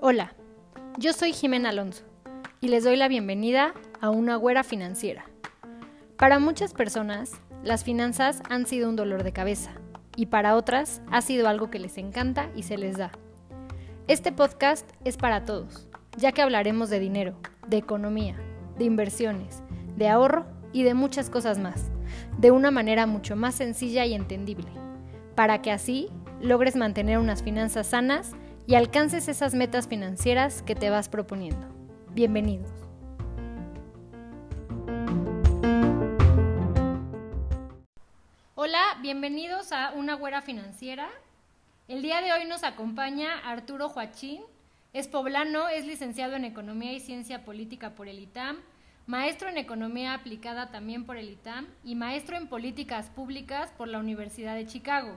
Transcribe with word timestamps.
Hola, 0.00 0.34
yo 0.98 1.14
soy 1.14 1.32
Jimena 1.32 1.70
Alonso 1.70 2.04
y 2.60 2.68
les 2.68 2.84
doy 2.84 2.96
la 2.96 3.08
bienvenida 3.08 3.72
a 4.02 4.10
una 4.10 4.36
güera 4.36 4.62
financiera. 4.62 5.24
Para 6.18 6.38
muchas 6.38 6.74
personas, 6.74 7.32
las 7.64 7.82
finanzas 7.82 8.42
han 8.50 8.66
sido 8.66 8.90
un 8.90 8.96
dolor 8.96 9.24
de 9.24 9.32
cabeza 9.32 9.72
y 10.16 10.26
para 10.26 10.54
otras 10.54 11.00
ha 11.10 11.22
sido 11.22 11.48
algo 11.48 11.70
que 11.70 11.78
les 11.78 11.96
encanta 11.96 12.50
y 12.54 12.64
se 12.64 12.76
les 12.76 12.98
da. 12.98 13.12
Este 14.06 14.32
podcast 14.32 14.86
es 15.06 15.16
para 15.16 15.46
todos, 15.46 15.88
ya 16.18 16.32
que 16.32 16.42
hablaremos 16.42 16.90
de 16.90 17.00
dinero, 17.00 17.40
de 17.68 17.78
economía, 17.78 18.36
de 18.76 18.84
inversiones, 18.84 19.62
de 19.96 20.08
ahorro 20.08 20.44
y 20.74 20.82
de 20.82 20.92
muchas 20.92 21.30
cosas 21.30 21.58
más, 21.58 21.90
de 22.38 22.50
una 22.50 22.70
manera 22.70 23.06
mucho 23.06 23.34
más 23.34 23.54
sencilla 23.54 24.04
y 24.04 24.14
entendible, 24.14 24.68
para 25.34 25.62
que 25.62 25.70
así 25.70 26.10
logres 26.40 26.76
mantener 26.76 27.18
unas 27.18 27.42
finanzas 27.42 27.88
sanas 27.88 28.32
y 28.66 28.74
alcances 28.74 29.28
esas 29.28 29.54
metas 29.54 29.88
financieras 29.88 30.62
que 30.62 30.74
te 30.74 30.90
vas 30.90 31.08
proponiendo. 31.08 31.66
Bienvenidos. 32.12 32.70
Hola, 38.54 38.82
bienvenidos 39.00 39.72
a 39.72 39.92
Una 39.92 40.14
Güera 40.14 40.42
Financiera. 40.42 41.08
El 41.88 42.02
día 42.02 42.20
de 42.20 42.32
hoy 42.32 42.44
nos 42.46 42.64
acompaña 42.64 43.38
Arturo 43.44 43.88
Joachín. 43.88 44.42
Es 44.92 45.08
poblano, 45.08 45.68
es 45.68 45.86
licenciado 45.86 46.34
en 46.34 46.44
Economía 46.44 46.92
y 46.92 47.00
Ciencia 47.00 47.44
Política 47.44 47.94
por 47.94 48.08
el 48.08 48.18
ITAM, 48.18 48.56
maestro 49.06 49.48
en 49.48 49.56
Economía 49.56 50.14
Aplicada 50.14 50.70
también 50.72 51.06
por 51.06 51.16
el 51.16 51.30
ITAM 51.30 51.68
y 51.84 51.94
maestro 51.94 52.36
en 52.36 52.48
Políticas 52.48 53.08
Públicas 53.08 53.72
por 53.78 53.86
la 53.86 54.00
Universidad 54.00 54.56
de 54.56 54.66
Chicago. 54.66 55.16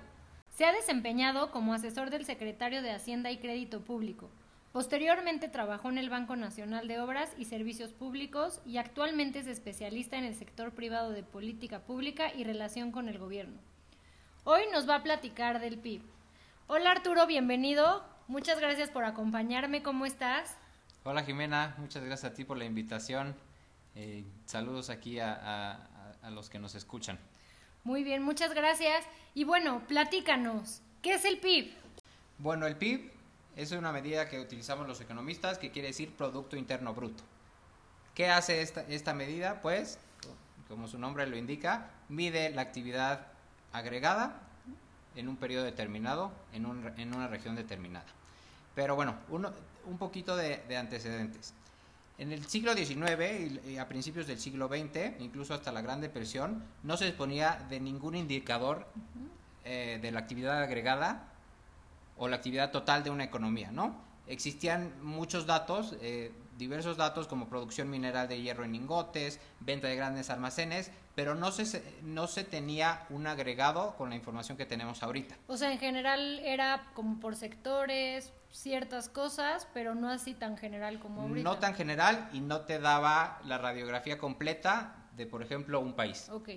Se 0.50 0.66
ha 0.66 0.72
desempeñado 0.72 1.50
como 1.52 1.74
asesor 1.74 2.12
del 2.12 2.24
secretario 2.24 2.84
de 2.84 2.92
Hacienda 2.92 3.32
y 3.32 3.38
Crédito 3.38 3.82
Público. 3.82 4.30
Posteriormente 4.72 5.48
trabajó 5.48 5.90
en 5.90 5.98
el 5.98 6.12
Banco 6.12 6.36
Nacional 6.36 6.88
de 6.88 7.00
Obras 7.00 7.32
y 7.40 7.46
Servicios 7.46 7.92
Públicos 7.92 8.62
y 8.64 8.78
actualmente 8.78 9.40
es 9.40 9.48
especialista 9.48 10.18
en 10.18 10.26
el 10.26 10.36
sector 10.36 10.72
privado 10.72 11.10
de 11.10 11.24
política 11.24 11.80
pública 11.80 12.32
y 12.32 12.44
relación 12.44 12.92
con 12.92 13.10
el 13.10 13.18
gobierno. 13.18 13.58
Hoy 14.44 14.62
nos 14.72 14.88
va 14.88 14.96
a 14.96 15.04
platicar 15.04 15.60
del 15.60 15.80
PIB. 15.80 16.04
Hola 16.68 16.92
Arturo, 16.92 17.26
bienvenido. 17.26 18.06
Muchas 18.28 18.60
gracias 18.60 18.92
por 18.92 19.06
acompañarme. 19.06 19.82
¿Cómo 19.82 20.06
estás? 20.06 20.56
Hola 21.04 21.24
Jimena, 21.24 21.74
muchas 21.80 22.04
gracias 22.04 22.32
a 22.32 22.36
ti 22.36 22.44
por 22.44 22.58
la 22.58 22.66
invitación. 22.66 23.34
Eh, 24.02 24.24
saludos 24.46 24.90
aquí 24.90 25.20
a 25.20 25.78
los 26.32 26.50
que 26.50 26.58
nos 26.58 26.74
escuchan. 26.74 27.20
Muy 27.84 28.06
bien, 28.06 28.24
muchas 28.24 28.54
gracias. 28.54 29.06
Y 29.34 29.44
bueno, 29.44 29.84
platícanos, 29.90 30.82
¿qué 31.02 31.16
es 31.16 31.26
el 31.26 31.38
PIB? 31.38 31.74
Bueno, 32.38 32.66
el 32.66 32.78
PIB 32.78 33.12
es 33.58 33.74
una 33.74 33.92
medida 33.92 34.30
que 34.30 34.40
utilizamos 34.40 34.88
los 34.88 35.02
economistas 35.02 35.58
que 35.58 35.72
quiere 35.72 35.90
decir 35.90 36.14
Producto 36.14 36.56
Interno 36.56 36.94
Bruto. 36.94 37.26
¿Qué 38.16 38.30
hace 38.30 38.62
esta, 38.62 38.84
esta 38.84 39.14
medida? 39.14 39.62
Pues, 39.62 40.00
como 40.70 40.88
su 40.88 40.98
nombre 40.98 41.28
lo 41.28 41.36
indica, 41.36 41.90
mide 42.08 42.52
la 42.52 42.62
actividad 42.62 43.28
agregada 43.74 44.40
en 45.18 45.28
un 45.28 45.36
periodo 45.36 45.66
determinado, 45.66 46.32
en, 46.54 46.66
un, 46.66 46.90
en 46.98 47.14
una 47.14 47.28
región 47.28 47.58
determinada. 47.58 48.06
Pero 48.76 48.96
bueno, 48.96 49.16
uno, 49.28 49.52
un 49.88 49.98
poquito 49.98 50.38
de, 50.38 50.64
de 50.70 50.78
antecedentes. 50.78 51.54
En 52.20 52.34
el 52.34 52.46
siglo 52.46 52.74
XIX 52.74 53.66
y 53.66 53.78
a 53.78 53.88
principios 53.88 54.28
del 54.28 54.40
siglo 54.40 54.68
XX, 54.68 55.22
incluso 55.22 55.54
hasta 55.54 55.72
la 55.72 55.82
Gran 55.82 56.02
Depresión, 56.02 56.66
no 56.84 56.98
se 56.98 57.06
disponía 57.06 57.66
de 57.70 57.80
ningún 57.80 58.14
indicador 58.14 58.88
eh, 59.64 60.00
de 60.02 60.12
la 60.12 60.20
actividad 60.20 60.62
agregada 60.62 61.32
o 62.18 62.28
la 62.28 62.36
actividad 62.36 62.72
total 62.72 63.06
de 63.06 63.10
una 63.10 63.24
economía, 63.24 63.72
¿no? 63.72 63.96
Existían 64.28 65.02
muchos 65.02 65.46
datos, 65.46 65.96
eh, 66.02 66.34
diversos 66.58 66.98
datos 66.98 67.26
como 67.26 67.48
producción 67.48 67.90
mineral 67.90 68.28
de 68.28 68.42
hierro 68.42 68.66
en 68.66 68.74
lingotes, 68.74 69.40
venta 69.62 69.88
de 69.88 69.96
grandes 69.96 70.30
almacenes, 70.30 70.92
pero 71.16 71.36
no 71.36 71.54
se, 71.54 71.82
no 72.04 72.28
se 72.28 72.44
tenía 72.44 73.06
un 73.10 73.28
agregado 73.28 73.96
con 73.96 74.10
la 74.10 74.18
información 74.18 74.58
que 74.58 74.66
tenemos 74.66 75.04
ahorita. 75.04 75.38
O 75.48 75.56
sea, 75.56 75.72
en 75.72 75.80
general 75.80 76.40
era 76.40 76.92
como 76.96 77.18
por 77.22 77.38
sectores, 77.38 78.34
ciertas 78.52 79.10
cosas, 79.10 79.68
pero 79.74 79.96
no 79.96 80.10
así 80.10 80.34
tan 80.34 80.58
general 80.58 81.00
como 81.00 81.22
ahorita. 81.22 81.50
No 81.50 81.58
tan 81.58 81.76
general 81.76 82.30
y 82.34 82.42
no 82.42 82.62
te 82.62 82.80
daba 82.80 83.40
la 83.46 83.58
radiografía 83.58 84.18
completa 84.18 85.08
de, 85.16 85.26
por 85.26 85.44
ejemplo, 85.44 85.80
un 85.80 85.94
país. 85.94 86.30
Ok. 86.30 86.50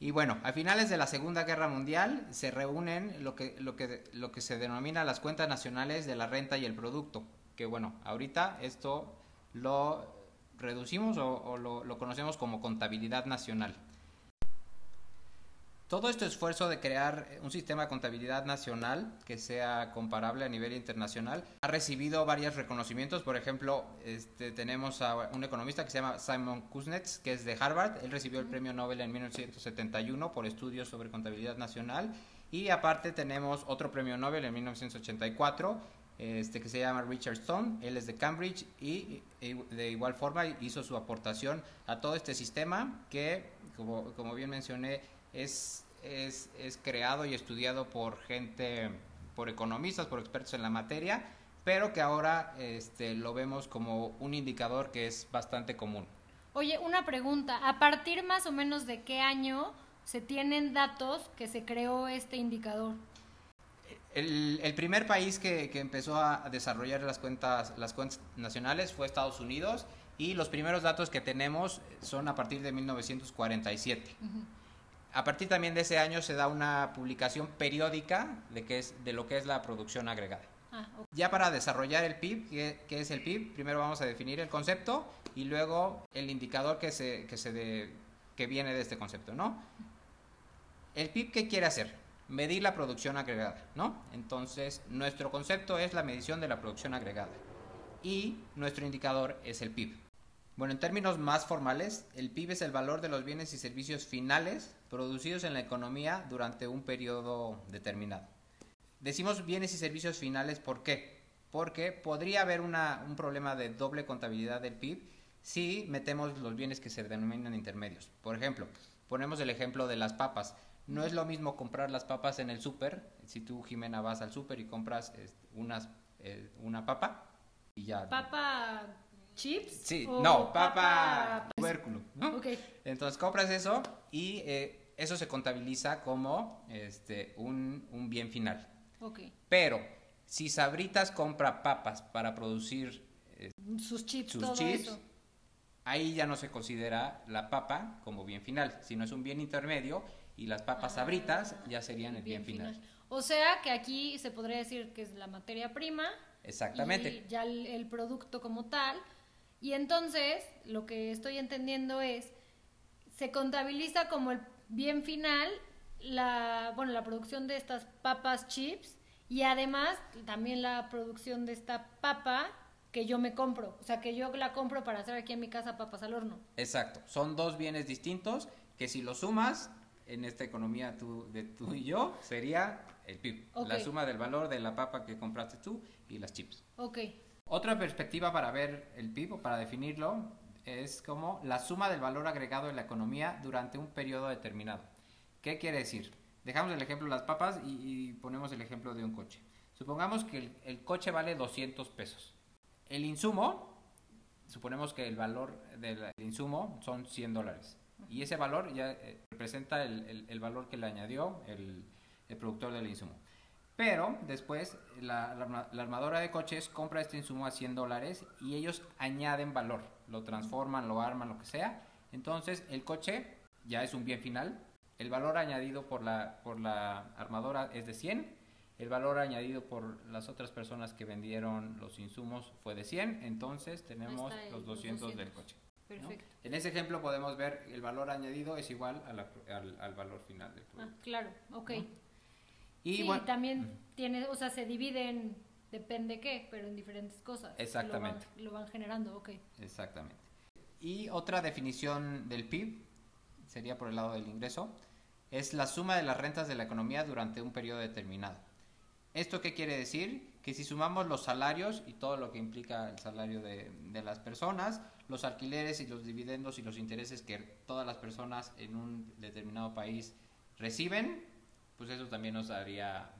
Y 0.00 0.12
bueno, 0.12 0.38
a 0.44 0.52
finales 0.52 0.88
de 0.90 0.96
la 0.96 1.06
Segunda 1.08 1.42
Guerra 1.42 1.68
Mundial 1.68 2.26
se 2.30 2.50
reúnen 2.50 3.24
lo 3.24 3.34
que, 3.34 3.56
lo 3.58 3.74
que, 3.74 4.04
lo 4.12 4.30
que 4.30 4.40
se 4.40 4.56
denomina 4.56 5.04
las 5.04 5.18
cuentas 5.18 5.48
nacionales 5.48 6.06
de 6.06 6.14
la 6.14 6.28
renta 6.28 6.56
y 6.56 6.64
el 6.64 6.74
producto, 6.74 7.24
que 7.56 7.66
bueno, 7.66 7.94
ahorita 8.04 8.58
esto 8.62 9.20
lo 9.52 10.06
reducimos 10.56 11.18
o, 11.18 11.56
lo, 11.56 11.82
lo 11.82 11.98
conocemos 11.98 12.36
como 12.36 12.60
contabilidad 12.60 13.26
nacional. 13.26 13.74
Todo 15.88 16.10
este 16.10 16.26
esfuerzo 16.26 16.68
de 16.68 16.80
crear 16.80 17.26
un 17.42 17.50
sistema 17.50 17.84
de 17.84 17.88
contabilidad 17.88 18.44
nacional 18.44 19.10
que 19.24 19.38
sea 19.38 19.90
comparable 19.92 20.44
a 20.44 20.48
nivel 20.50 20.74
internacional 20.74 21.42
ha 21.62 21.66
recibido 21.66 22.26
varios 22.26 22.56
reconocimientos. 22.56 23.22
Por 23.22 23.38
ejemplo, 23.38 23.86
este, 24.04 24.50
tenemos 24.50 25.00
a 25.00 25.30
un 25.32 25.44
economista 25.44 25.86
que 25.86 25.90
se 25.90 26.00
llama 26.00 26.18
Simon 26.18 26.60
Kuznets, 26.60 27.18
que 27.20 27.32
es 27.32 27.46
de 27.46 27.56
Harvard. 27.58 28.04
Él 28.04 28.10
recibió 28.10 28.38
el 28.38 28.44
premio 28.44 28.74
Nobel 28.74 29.00
en 29.00 29.10
1971 29.10 30.30
por 30.34 30.44
estudios 30.44 30.88
sobre 30.88 31.10
contabilidad 31.10 31.56
nacional. 31.56 32.14
Y 32.50 32.68
aparte 32.68 33.12
tenemos 33.12 33.64
otro 33.66 33.90
premio 33.90 34.18
Nobel 34.18 34.44
en 34.44 34.52
1984 34.52 35.80
este, 36.18 36.60
que 36.60 36.68
se 36.68 36.80
llama 36.80 37.00
Richard 37.02 37.34
Stone, 37.34 37.78
él 37.80 37.96
es 37.96 38.06
de 38.06 38.16
Cambridge 38.16 38.66
y, 38.80 39.22
de 39.40 39.90
igual 39.90 40.14
forma 40.14 40.46
hizo 40.60 40.82
su 40.82 40.96
aportación 40.96 41.62
a 41.86 42.00
todo 42.00 42.16
este 42.16 42.34
sistema 42.34 43.06
que, 43.08 43.44
como, 43.76 44.12
como 44.14 44.34
bien 44.34 44.50
mencioné, 44.50 45.00
es, 45.32 45.84
es, 46.02 46.50
es, 46.58 46.78
creado 46.82 47.24
y 47.24 47.34
estudiado 47.34 47.88
por 47.88 48.18
gente, 48.22 48.90
por 49.34 49.48
economistas, 49.48 50.06
por 50.06 50.20
expertos 50.20 50.54
en 50.54 50.62
la 50.62 50.70
materia, 50.70 51.24
pero 51.64 51.92
que 51.92 52.00
ahora 52.00 52.54
este, 52.58 53.14
lo 53.14 53.34
vemos 53.34 53.68
como 53.68 54.08
un 54.20 54.34
indicador 54.34 54.90
que 54.90 55.06
es 55.06 55.28
bastante 55.30 55.76
común. 55.76 56.06
Oye, 56.54 56.78
una 56.78 57.04
pregunta, 57.04 57.68
¿a 57.68 57.78
partir 57.78 58.22
más 58.24 58.46
o 58.46 58.52
menos 58.52 58.86
de 58.86 59.02
qué 59.02 59.20
año 59.20 59.72
se 60.04 60.20
tienen 60.20 60.72
datos 60.72 61.30
que 61.36 61.46
se 61.46 61.64
creó 61.64 62.08
este 62.08 62.36
indicador? 62.36 62.94
El, 64.14 64.58
el 64.62 64.74
primer 64.74 65.06
país 65.06 65.38
que, 65.38 65.70
que, 65.70 65.80
empezó 65.80 66.16
a 66.16 66.48
desarrollar 66.50 67.02
las 67.02 67.18
cuentas, 67.18 67.74
las 67.76 67.92
cuentas 67.92 68.20
nacionales 68.36 68.92
fue 68.92 69.06
Estados 69.06 69.38
Unidos 69.38 69.86
y 70.16 70.34
los 70.34 70.48
primeros 70.48 70.82
datos 70.82 71.10
que 71.10 71.20
tenemos 71.20 71.80
son 72.00 72.26
a 72.26 72.34
partir 72.34 72.62
de 72.62 72.72
1947. 72.72 74.16
Uh 74.20 74.24
-huh 74.24 74.57
a 75.12 75.24
partir 75.24 75.48
también 75.48 75.74
de 75.74 75.80
ese 75.82 75.98
año 75.98 76.22
se 76.22 76.34
da 76.34 76.48
una 76.48 76.92
publicación 76.94 77.46
periódica 77.46 78.36
de, 78.50 78.64
que 78.64 78.78
es, 78.78 78.94
de 79.04 79.12
lo 79.12 79.26
que 79.26 79.38
es 79.38 79.46
la 79.46 79.62
producción 79.62 80.08
agregada. 80.08 80.42
Ah, 80.70 80.86
okay. 80.94 81.06
Ya 81.12 81.30
para 81.30 81.50
desarrollar 81.50 82.04
el 82.04 82.16
PIB, 82.16 82.48
¿qué, 82.48 82.80
¿qué, 82.88 83.00
es 83.00 83.10
el 83.10 83.22
PIB? 83.22 83.54
Primero 83.54 83.78
vamos 83.78 84.00
a 84.00 84.06
definir 84.06 84.38
el 84.40 84.48
concepto 84.48 85.06
y 85.34 85.44
luego 85.44 86.06
el 86.12 86.30
indicador 86.30 86.78
que, 86.78 86.92
se, 86.92 87.26
que, 87.26 87.36
se 87.36 87.52
de, 87.52 87.90
que 88.36 88.46
viene 88.46 88.74
de 88.74 88.80
este 88.80 88.98
concepto, 88.98 89.34
¿no? 89.34 89.62
¿El 90.94 91.08
PIB 91.10 91.32
qué 91.32 91.48
quiere 91.48 91.66
hacer? 91.66 91.94
Medir 92.28 92.62
la 92.62 92.74
producción 92.74 93.16
agregada, 93.16 93.64
¿no? 93.74 94.02
Entonces, 94.12 94.82
nuestro 94.90 95.30
concepto 95.30 95.78
es 95.78 95.94
la 95.94 96.02
medición 96.02 96.40
de 96.40 96.48
la 96.48 96.60
producción 96.60 96.92
agregada 96.92 97.32
y 98.02 98.36
nuestro 98.56 98.84
indicador 98.84 99.40
es 99.44 99.62
el 99.62 99.70
PIB. 99.70 99.96
Bueno, 100.56 100.72
en 100.72 100.80
términos 100.80 101.18
más 101.18 101.46
formales, 101.46 102.04
el 102.14 102.30
PIB 102.30 102.50
es 102.50 102.62
el 102.62 102.72
valor 102.72 103.00
de 103.00 103.08
los 103.08 103.24
bienes 103.24 103.54
y 103.54 103.58
servicios 103.58 104.04
finales 104.04 104.74
producidos 104.90 105.44
en 105.44 105.54
la 105.54 105.60
economía 105.60 106.26
durante 106.28 106.68
un 106.68 106.82
periodo 106.82 107.62
determinado. 107.68 108.26
Decimos 109.00 109.46
bienes 109.46 109.74
y 109.74 109.78
servicios 109.78 110.18
finales, 110.18 110.58
¿por 110.58 110.82
qué? 110.82 111.20
Porque 111.50 111.92
podría 111.92 112.42
haber 112.42 112.60
una, 112.60 113.04
un 113.06 113.16
problema 113.16 113.54
de 113.54 113.72
doble 113.72 114.04
contabilidad 114.04 114.60
del 114.60 114.74
PIB 114.74 115.08
si 115.42 115.86
metemos 115.88 116.36
los 116.38 116.56
bienes 116.56 116.80
que 116.80 116.90
se 116.90 117.04
denominan 117.04 117.54
intermedios. 117.54 118.10
Por 118.22 118.34
ejemplo, 118.34 118.66
ponemos 119.08 119.40
el 119.40 119.50
ejemplo 119.50 119.86
de 119.86 119.96
las 119.96 120.12
papas. 120.12 120.56
No 120.86 121.04
es 121.04 121.12
lo 121.12 121.24
mismo 121.24 121.56
comprar 121.56 121.90
las 121.90 122.04
papas 122.04 122.38
en 122.38 122.50
el 122.50 122.60
súper, 122.60 123.12
si 123.24 123.40
tú, 123.40 123.62
Jimena, 123.62 124.00
vas 124.00 124.20
al 124.20 124.32
súper 124.32 124.58
y 124.58 124.66
compras 124.66 125.12
unas, 125.54 125.88
eh, 126.20 126.50
una 126.60 126.84
papa 126.84 127.26
y 127.74 127.84
ya... 127.84 128.08
Papa 128.08 128.82
chips? 129.38 129.72
Sí, 129.84 130.06
no, 130.06 130.52
papa, 130.52 131.48
tubérculo, 131.56 132.00
¿no? 132.16 132.36
Okay. 132.36 132.58
Entonces 132.84 133.16
compras 133.16 133.48
eso 133.50 133.82
y 134.10 134.42
eh, 134.44 134.92
eso 134.96 135.16
se 135.16 135.28
contabiliza 135.28 136.02
como 136.02 136.66
este, 136.70 137.34
un, 137.36 137.88
un 137.92 138.10
bien 138.10 138.30
final. 138.30 138.68
Okay. 139.00 139.32
Pero 139.48 139.80
si 140.26 140.48
Sabritas 140.48 141.10
compra 141.12 141.62
papas 141.62 142.02
para 142.02 142.34
producir 142.34 143.02
eh, 143.36 143.50
sus 143.78 144.04
chips, 144.04 144.32
sus 144.32 144.42
todo 144.42 144.54
chips 144.54 144.80
eso. 144.82 144.98
ahí 145.84 146.14
ya 146.14 146.26
no 146.26 146.36
se 146.36 146.50
considera 146.50 147.22
la 147.28 147.48
papa 147.48 148.00
como 148.04 148.24
bien 148.24 148.42
final, 148.42 148.78
sino 148.82 149.04
es 149.04 149.12
un 149.12 149.22
bien 149.22 149.40
intermedio 149.40 150.02
y 150.36 150.46
las 150.46 150.62
papas 150.62 150.92
Ah, 150.92 150.96
sabritas 150.96 151.56
ya 151.68 151.80
serían 151.80 152.16
el 152.16 152.22
bien, 152.22 152.44
final. 152.44 152.80
O 153.08 153.22
sea 153.22 153.60
que 153.62 153.70
aquí 153.70 154.18
se 154.18 154.30
podría 154.30 154.58
decir 154.58 154.92
que 154.92 155.02
es 155.02 155.12
la 155.14 155.26
materia 155.28 155.72
prima. 155.72 156.04
Exactamente. 156.44 157.24
Y 157.26 157.28
ya 157.28 157.42
el, 157.44 157.66
el 157.66 157.86
producto 157.86 158.40
como 158.40 158.66
tal. 158.66 158.96
Y 159.60 159.72
entonces, 159.72 160.44
lo 160.64 160.86
que 160.86 161.10
estoy 161.10 161.38
entendiendo 161.38 162.00
es, 162.00 162.32
se 163.16 163.30
contabiliza 163.32 164.08
como 164.08 164.32
el 164.32 164.40
bien 164.68 165.02
final 165.02 165.48
la, 166.00 166.72
bueno, 166.76 166.92
la 166.92 167.02
producción 167.02 167.46
de 167.48 167.56
estas 167.56 167.84
papas 168.02 168.46
chips 168.48 168.96
y 169.28 169.42
además 169.42 169.98
también 170.24 170.62
la 170.62 170.88
producción 170.90 171.44
de 171.44 171.52
esta 171.52 171.90
papa 172.00 172.50
que 172.92 173.06
yo 173.06 173.18
me 173.18 173.34
compro. 173.34 173.76
O 173.80 173.84
sea, 173.84 174.00
que 174.00 174.14
yo 174.14 174.34
la 174.34 174.52
compro 174.52 174.84
para 174.84 175.00
hacer 175.00 175.14
aquí 175.14 175.32
en 175.32 175.40
mi 175.40 175.48
casa 175.48 175.76
papas 175.76 176.02
al 176.02 176.14
horno. 176.14 176.38
Exacto. 176.56 177.00
Son 177.06 177.36
dos 177.36 177.58
bienes 177.58 177.86
distintos 177.86 178.48
que 178.78 178.88
si 178.88 179.02
los 179.02 179.20
sumas 179.20 179.70
en 180.06 180.24
esta 180.24 180.44
economía 180.44 180.96
tú, 180.96 181.30
de 181.32 181.44
tú 181.44 181.74
y 181.74 181.84
yo 181.84 182.16
sería 182.22 182.80
el 183.06 183.18
PIB. 183.18 183.46
La 183.66 183.80
suma 183.80 184.06
del 184.06 184.16
valor 184.16 184.48
de 184.48 184.60
la 184.60 184.74
papa 184.74 185.04
que 185.04 185.18
compraste 185.18 185.58
tú 185.58 185.82
y 186.08 186.18
las 186.18 186.32
chips. 186.32 186.64
Ok. 186.76 186.98
Otra 187.50 187.78
perspectiva 187.78 188.30
para 188.30 188.50
ver 188.50 188.92
el 188.94 189.10
PIB 189.10 189.34
o 189.34 189.42
para 189.42 189.56
definirlo 189.56 190.32
es 190.66 191.00
como 191.00 191.40
la 191.44 191.58
suma 191.58 191.88
del 191.88 191.98
valor 191.98 192.26
agregado 192.26 192.68
en 192.68 192.76
la 192.76 192.82
economía 192.82 193.40
durante 193.42 193.78
un 193.78 193.86
periodo 193.86 194.28
determinado. 194.28 194.82
¿Qué 195.40 195.56
quiere 195.56 195.78
decir? 195.78 196.12
Dejamos 196.44 196.74
el 196.74 196.82
ejemplo 196.82 197.06
de 197.06 197.10
las 197.10 197.22
papas 197.22 197.58
y, 197.64 198.12
ponemos 198.14 198.52
el 198.52 198.60
ejemplo 198.60 198.94
de 198.94 199.02
un 199.02 199.14
coche. 199.14 199.40
Supongamos 199.72 200.24
que 200.24 200.52
el, 200.62 200.84
coche 200.84 201.10
vale 201.10 201.36
200 201.36 201.88
pesos. 201.88 202.34
El 202.90 203.06
insumo, 203.06 203.80
suponemos 204.46 204.92
que 204.92 205.08
el 205.08 205.16
valor 205.16 205.58
del 205.78 206.12
insumo 206.18 206.78
son 206.82 207.06
100 207.06 207.32
dólares. 207.32 207.78
Y 208.10 208.20
ese 208.20 208.36
valor 208.36 208.74
ya 208.74 208.92
eh, 208.92 209.24
representa 209.30 209.84
el, 209.84 210.40
valor 210.40 210.68
que 210.68 210.76
le 210.76 210.86
añadió 210.86 211.42
el 211.46 211.82
productor 212.38 212.74
del 212.74 212.88
insumo. 212.88 213.12
Pero 213.78 214.18
después 214.26 214.76
la, 215.00 215.36
la- 215.36 215.68
la 215.70 215.82
armadora 215.84 216.18
de 216.18 216.32
coches 216.32 216.68
compra 216.68 217.00
este 217.00 217.16
insumo 217.16 217.46
a 217.46 217.52
100 217.52 217.76
dólares 217.76 218.24
y 218.40 218.56
ellos 218.56 218.82
añaden 218.98 219.54
valor, 219.54 219.82
lo 220.08 220.24
transforman, 220.24 220.88
lo 220.88 221.00
arman, 221.00 221.28
lo 221.28 221.38
que 221.38 221.44
sea. 221.44 221.86
Entonces 222.10 222.64
el 222.70 222.82
coche 222.82 223.24
ya 223.66 223.84
es 223.84 223.94
un 223.94 224.04
bien 224.04 224.18
final. 224.20 224.58
El 224.98 225.10
valor 225.10 225.38
añadido 225.38 225.86
por 225.86 226.02
la, 226.02 226.40
por 226.42 226.58
la 226.58 227.14
armadora 227.16 227.70
es 227.72 227.86
de 227.86 227.94
100. 227.94 228.36
El 228.78 228.88
valor 228.88 229.20
añadido 229.20 229.62
por 229.62 230.04
las 230.06 230.28
otras 230.28 230.50
personas 230.50 230.92
que 230.92 231.04
vendieron 231.04 231.78
los 231.78 232.00
insumos 232.00 232.52
fue 232.64 232.74
de 232.74 232.82
100. 232.82 233.22
Entonces 233.22 233.86
tenemos 233.86 234.32
los 234.50 234.52
los 234.52 234.64
200 234.66 235.16
del 235.16 235.28
200. 235.32 235.34
coche. 235.34 235.56
¿no? 236.02 236.08
Perfecto. 236.08 236.24
En 236.42 236.54
ese 236.54 236.70
ejemplo 236.70 237.00
podemos 237.00 237.36
ver 237.36 237.64
el 237.68 237.80
valor 237.80 238.10
añadido 238.10 238.56
es 238.56 238.70
igual 238.70 239.00
a 239.06 239.12
la- 239.12 239.28
al, 239.54 239.80
al 239.80 239.94
valor 239.94 240.18
final 240.18 240.52
del 240.52 240.64
Ah, 240.64 240.70
producto. 240.74 241.00
claro, 241.02 241.30
ok. 241.52 241.70
¿no? 241.70 242.07
Y 242.84 242.96
sí, 242.98 243.02
bueno, 243.02 243.24
también 243.24 243.78
tiene, 243.94 244.26
o 244.26 244.34
sea, 244.34 244.50
se 244.50 244.64
divide 244.64 245.08
en 245.08 245.36
depende 245.70 246.20
qué, 246.20 246.48
pero 246.50 246.68
en 246.68 246.76
diferentes 246.76 247.20
cosas. 247.20 247.54
Exactamente. 247.58 248.26
Lo 248.26 248.34
van, 248.34 248.44
lo 248.44 248.50
van 248.52 248.68
generando, 248.68 249.16
ok. 249.16 249.30
Exactamente. 249.60 250.16
Y 250.80 251.08
otra 251.08 251.42
definición 251.42 252.28
del 252.28 252.48
PIB, 252.48 252.82
sería 253.46 253.76
por 253.76 253.88
el 253.88 253.96
lado 253.96 254.12
del 254.12 254.28
ingreso, 254.28 254.70
es 255.30 255.52
la 255.52 255.66
suma 255.66 255.96
de 255.96 256.02
las 256.02 256.16
rentas 256.16 256.48
de 256.48 256.54
la 256.54 256.64
economía 256.64 257.04
durante 257.04 257.42
un 257.42 257.52
periodo 257.52 257.80
determinado. 257.80 258.36
¿Esto 259.14 259.40
qué 259.40 259.54
quiere 259.54 259.76
decir? 259.76 260.38
Que 260.42 260.54
si 260.54 260.64
sumamos 260.64 261.06
los 261.06 261.24
salarios 261.24 261.82
y 261.86 261.94
todo 261.94 262.16
lo 262.16 262.30
que 262.30 262.38
implica 262.38 262.90
el 262.90 262.98
salario 262.98 263.42
de, 263.42 263.70
de 263.90 264.02
las 264.02 264.20
personas, 264.20 264.80
los 265.08 265.24
alquileres 265.24 265.80
y 265.80 265.86
los 265.86 266.04
dividendos 266.04 266.58
y 266.58 266.62
los 266.62 266.78
intereses 266.78 267.22
que 267.22 267.38
todas 267.66 267.86
las 267.86 267.96
personas 267.96 268.52
en 268.58 268.76
un 268.76 269.12
determinado 269.18 269.74
país 269.74 270.14
reciben, 270.56 271.24
pues 271.78 271.88
eso 271.90 272.06
también 272.08 272.34
nos 272.34 272.48
daría 272.48 273.10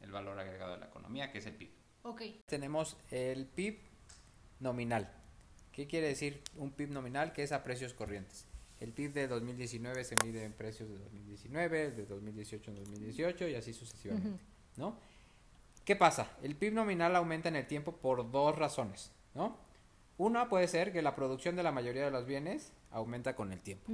el 0.00 0.10
valor 0.10 0.38
agregado 0.38 0.72
de 0.72 0.78
la 0.78 0.86
economía, 0.86 1.30
que 1.30 1.38
es 1.38 1.46
el 1.46 1.54
PIB. 1.54 1.70
Ok. 2.02 2.22
Tenemos 2.46 2.96
el 3.10 3.46
PIB 3.46 3.78
nominal. 4.60 5.12
¿Qué 5.70 5.86
quiere 5.86 6.08
decir 6.08 6.42
un 6.56 6.70
PIB 6.72 6.90
nominal? 6.90 7.32
Que 7.32 7.42
es 7.42 7.52
a 7.52 7.62
precios 7.62 7.92
corrientes. 7.92 8.46
El 8.80 8.92
PIB 8.92 9.12
de 9.12 9.28
2019 9.28 10.04
se 10.04 10.16
mide 10.24 10.44
en 10.44 10.52
precios 10.52 10.88
de 10.88 10.98
2019, 10.98 11.90
de 11.92 12.06
2018 12.06 12.70
en 12.70 12.76
2018 12.76 13.48
y 13.48 13.54
así 13.54 13.72
sucesivamente. 13.72 14.40
¿no? 14.76 14.96
¿Qué 15.84 15.96
pasa? 15.96 16.30
El 16.42 16.56
PIB 16.56 16.72
nominal 16.72 17.14
aumenta 17.16 17.48
en 17.48 17.56
el 17.56 17.66
tiempo 17.66 17.96
por 17.96 18.30
dos 18.30 18.56
razones, 18.56 19.12
¿no? 19.34 19.56
Una 20.18 20.48
puede 20.48 20.66
ser 20.66 20.92
que 20.92 21.02
la 21.02 21.14
producción 21.14 21.56
de 21.56 21.62
la 21.62 21.72
mayoría 21.72 22.04
de 22.04 22.10
los 22.10 22.26
bienes 22.26 22.72
aumenta 22.90 23.36
con 23.36 23.52
el 23.52 23.60
tiempo. 23.60 23.92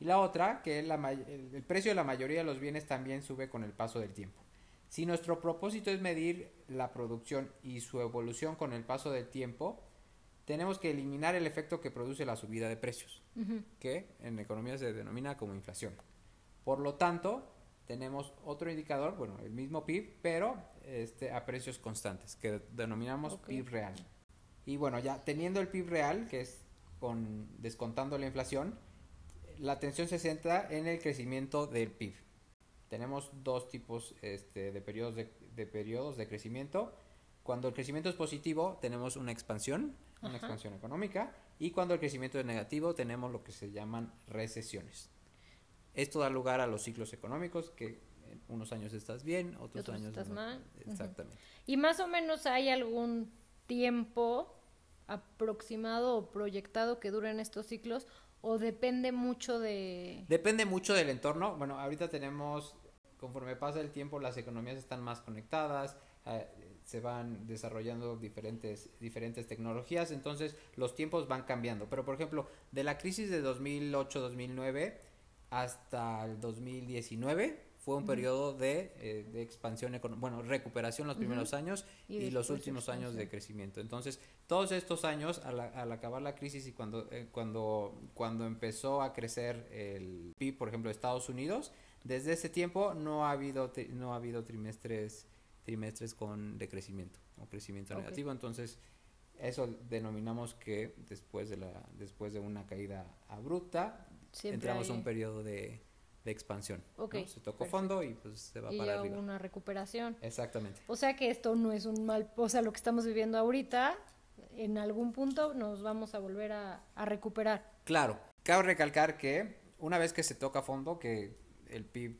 Y 0.00 0.04
la 0.04 0.18
otra, 0.18 0.62
que 0.62 0.82
la 0.82 1.12
el, 1.12 1.62
precio 1.66 1.90
de 1.90 1.94
la 1.94 2.04
mayoría 2.04 2.38
de 2.38 2.44
los 2.44 2.60
bienes 2.60 2.86
también 2.86 3.22
sube 3.22 3.48
con 3.48 3.64
el 3.64 3.72
paso 3.72 4.00
del 4.00 4.12
tiempo. 4.12 4.42
Si 4.88 5.04
nuestro 5.04 5.40
propósito 5.40 5.90
es 5.90 6.00
medir 6.00 6.50
la 6.68 6.92
producción 6.92 7.50
y 7.62 7.80
su 7.80 8.00
evolución 8.00 8.54
con 8.56 8.72
el 8.72 8.84
paso 8.84 9.10
del 9.10 9.28
tiempo, 9.28 9.82
tenemos 10.44 10.78
que 10.78 10.92
eliminar 10.92 11.34
el 11.34 11.46
efecto 11.46 11.80
que 11.80 11.90
produce 11.90 12.24
la 12.24 12.36
subida 12.36 12.68
de 12.68 12.76
precios, 12.76 13.22
que 13.80 14.14
en 14.20 14.38
economía 14.38 14.78
se 14.78 14.92
denomina 14.94 15.36
como 15.36 15.54
inflación. 15.54 15.94
Por 16.64 16.78
lo 16.78 16.94
tanto, 16.94 17.52
tenemos 17.86 18.32
otro 18.44 18.70
indicador, 18.70 19.16
bueno, 19.16 19.38
el 19.42 19.50
mismo 19.50 19.84
PIB, 19.84 20.18
pero 20.22 20.56
este, 20.84 21.32
a 21.32 21.44
precios 21.44 21.78
constantes, 21.78 22.36
que 22.36 22.62
denominamos. 22.72 23.36
PIB 23.46 23.68
real. 23.68 23.94
Y 24.64 24.76
bueno, 24.76 24.98
ya 24.98 25.22
teniendo 25.24 25.60
el 25.60 25.68
PIB 25.68 25.88
real, 25.88 26.28
que 26.28 26.40
es 26.42 26.62
con 26.98 27.48
descontando 27.60 28.16
la 28.18 28.26
inflación, 28.26 28.78
la 29.60 29.72
atención 29.72 30.08
se 30.08 30.18
centra 30.18 30.66
en 30.70 30.86
el 30.86 31.00
crecimiento 31.00 31.66
del 31.66 31.90
PIB. 31.90 32.14
Tenemos 32.88 33.30
dos 33.42 33.68
tipos 33.68 34.14
este, 34.22 34.72
de, 34.72 34.80
periodos 34.80 35.14
de, 35.14 35.30
de 35.54 35.66
periodos 35.66 36.16
de 36.16 36.26
crecimiento. 36.26 36.94
Cuando 37.42 37.68
el 37.68 37.74
crecimiento 37.74 38.08
es 38.08 38.14
positivo, 38.14 38.78
tenemos 38.80 39.16
una 39.16 39.32
expansión, 39.32 39.94
una 40.22 40.36
expansión 40.36 40.74
económica, 40.74 41.34
y 41.58 41.70
cuando 41.70 41.94
el 41.94 42.00
crecimiento 42.00 42.38
es 42.38 42.44
negativo, 42.44 42.94
tenemos 42.94 43.32
lo 43.32 43.42
que 43.42 43.52
se 43.52 43.70
llaman 43.70 44.12
recesiones. 44.26 45.10
Esto 45.94 46.20
da 46.20 46.30
lugar 46.30 46.60
a 46.60 46.66
los 46.66 46.82
ciclos 46.82 47.12
económicos, 47.12 47.70
que 47.70 48.00
en 48.30 48.40
unos 48.48 48.72
años 48.72 48.92
estás 48.92 49.24
bien, 49.24 49.56
otros, 49.56 49.80
Otros 49.80 49.96
años 49.96 50.08
estás 50.08 50.28
no. 50.28 50.34
mal. 50.34 50.64
Exactamente. 50.86 51.38
Y 51.66 51.76
más 51.76 52.00
o 52.00 52.06
menos 52.06 52.46
hay 52.46 52.68
algún 52.68 53.32
tiempo 53.66 54.54
aproximado 55.06 56.16
o 56.16 56.30
proyectado 56.30 57.00
que 57.00 57.10
duren 57.10 57.40
estos 57.40 57.66
ciclos 57.66 58.06
o 58.40 58.58
depende 58.58 59.12
mucho 59.12 59.58
de... 59.58 60.24
Depende 60.28 60.64
mucho 60.64 60.94
del 60.94 61.10
entorno. 61.10 61.56
Bueno, 61.56 61.78
ahorita 61.78 62.08
tenemos, 62.08 62.74
conforme 63.18 63.56
pasa 63.56 63.80
el 63.80 63.90
tiempo, 63.90 64.20
las 64.20 64.36
economías 64.36 64.76
están 64.76 65.02
más 65.02 65.20
conectadas, 65.20 65.96
eh, 66.26 66.46
se 66.84 67.00
van 67.00 67.46
desarrollando 67.46 68.16
diferentes, 68.16 68.90
diferentes 69.00 69.46
tecnologías, 69.46 70.10
entonces 70.10 70.56
los 70.76 70.94
tiempos 70.94 71.28
van 71.28 71.42
cambiando. 71.42 71.88
Pero, 71.90 72.04
por 72.04 72.14
ejemplo, 72.14 72.46
de 72.72 72.84
la 72.84 72.98
crisis 72.98 73.30
de 73.30 73.42
2008-2009 73.42 74.94
hasta 75.50 76.24
el 76.24 76.40
2019 76.40 77.67
fue 77.88 77.96
un 77.96 78.04
periodo 78.04 78.52
de, 78.52 78.92
eh, 78.98 79.26
de 79.32 79.40
expansión, 79.40 79.98
bueno, 80.18 80.42
recuperación 80.42 81.08
los 81.08 81.16
primeros 81.16 81.54
años 81.54 81.86
Y 82.06 82.16
y, 82.16 82.30
los 82.30 82.50
últimos 82.50 82.90
años 82.90 83.14
de 83.14 83.30
crecimiento. 83.30 83.80
Entonces, 83.80 84.20
todos 84.46 84.72
estos 84.72 85.06
años, 85.06 85.38
al, 85.38 85.58
al 85.58 85.90
acabar 85.90 86.20
la 86.20 86.34
crisis 86.34 86.66
y 86.66 86.72
cuando, 86.72 87.08
eh, 87.10 87.28
cuando, 87.32 87.98
cuando 88.12 88.44
empezó 88.44 89.00
a 89.00 89.14
crecer 89.14 89.66
el 89.72 90.34
PIB, 90.36 90.58
por 90.58 90.68
ejemplo, 90.68 90.90
de 90.90 90.92
Estados 90.92 91.30
Unidos, 91.30 91.72
desde 92.04 92.34
ese 92.34 92.50
tiempo 92.50 92.92
no 92.92 93.24
ha 93.24 93.30
habido, 93.30 93.72
tri- 93.72 93.88
no 93.88 94.12
ha 94.12 94.16
habido 94.16 94.44
trimestres, 94.44 95.26
trimestres 95.64 96.12
con 96.12 96.58
decrecimiento 96.58 97.18
o 97.38 97.46
crecimiento 97.46 97.94
negativo. 97.94 98.32
Entonces, 98.32 98.78
eso 99.38 99.66
denominamos 99.88 100.52
que 100.52 100.94
después 101.08 101.48
de, 101.48 101.56
la, 101.56 101.72
después 101.98 102.34
de 102.34 102.40
una 102.40 102.66
caída 102.66 103.06
abrupta, 103.28 104.06
Siempre 104.30 104.56
entramos 104.56 104.90
a 104.90 104.92
un 104.92 105.04
periodo 105.04 105.42
de, 105.42 105.80
de 106.24 106.30
expansión. 106.30 106.82
Se 107.26 107.40
tocó 107.40 107.58
perfecto. 107.58 107.64
fondo 107.66 108.02
y 108.02 108.14
pues 108.14 108.40
se 108.40 108.60
va 108.60 108.72
y 108.72 108.78
para 108.78 108.94
ya 108.94 109.00
arriba. 109.00 109.14
hubo 109.16 109.22
una 109.22 109.38
recuperación. 109.38 110.16
Exactamente. 110.20 110.80
O 110.86 110.96
sea 110.96 111.16
que 111.16 111.30
esto 111.30 111.54
no 111.54 111.72
es 111.72 111.86
un 111.86 112.04
mal, 112.06 112.30
o 112.36 112.48
sea, 112.48 112.62
lo 112.62 112.72
que 112.72 112.76
estamos 112.76 113.06
viviendo 113.06 113.38
ahorita, 113.38 113.96
en 114.56 114.78
algún 114.78 115.12
punto 115.12 115.54
nos 115.54 115.82
vamos 115.82 116.14
a 116.14 116.18
volver 116.18 116.52
a, 116.52 116.82
a 116.94 117.04
recuperar. 117.04 117.72
Claro, 117.84 118.18
cabe 118.42 118.64
recalcar 118.64 119.16
que 119.16 119.56
una 119.78 119.98
vez 119.98 120.12
que 120.12 120.22
se 120.22 120.34
toca 120.34 120.62
fondo, 120.62 120.98
que 120.98 121.36
el 121.68 121.84
PIB 121.84 122.18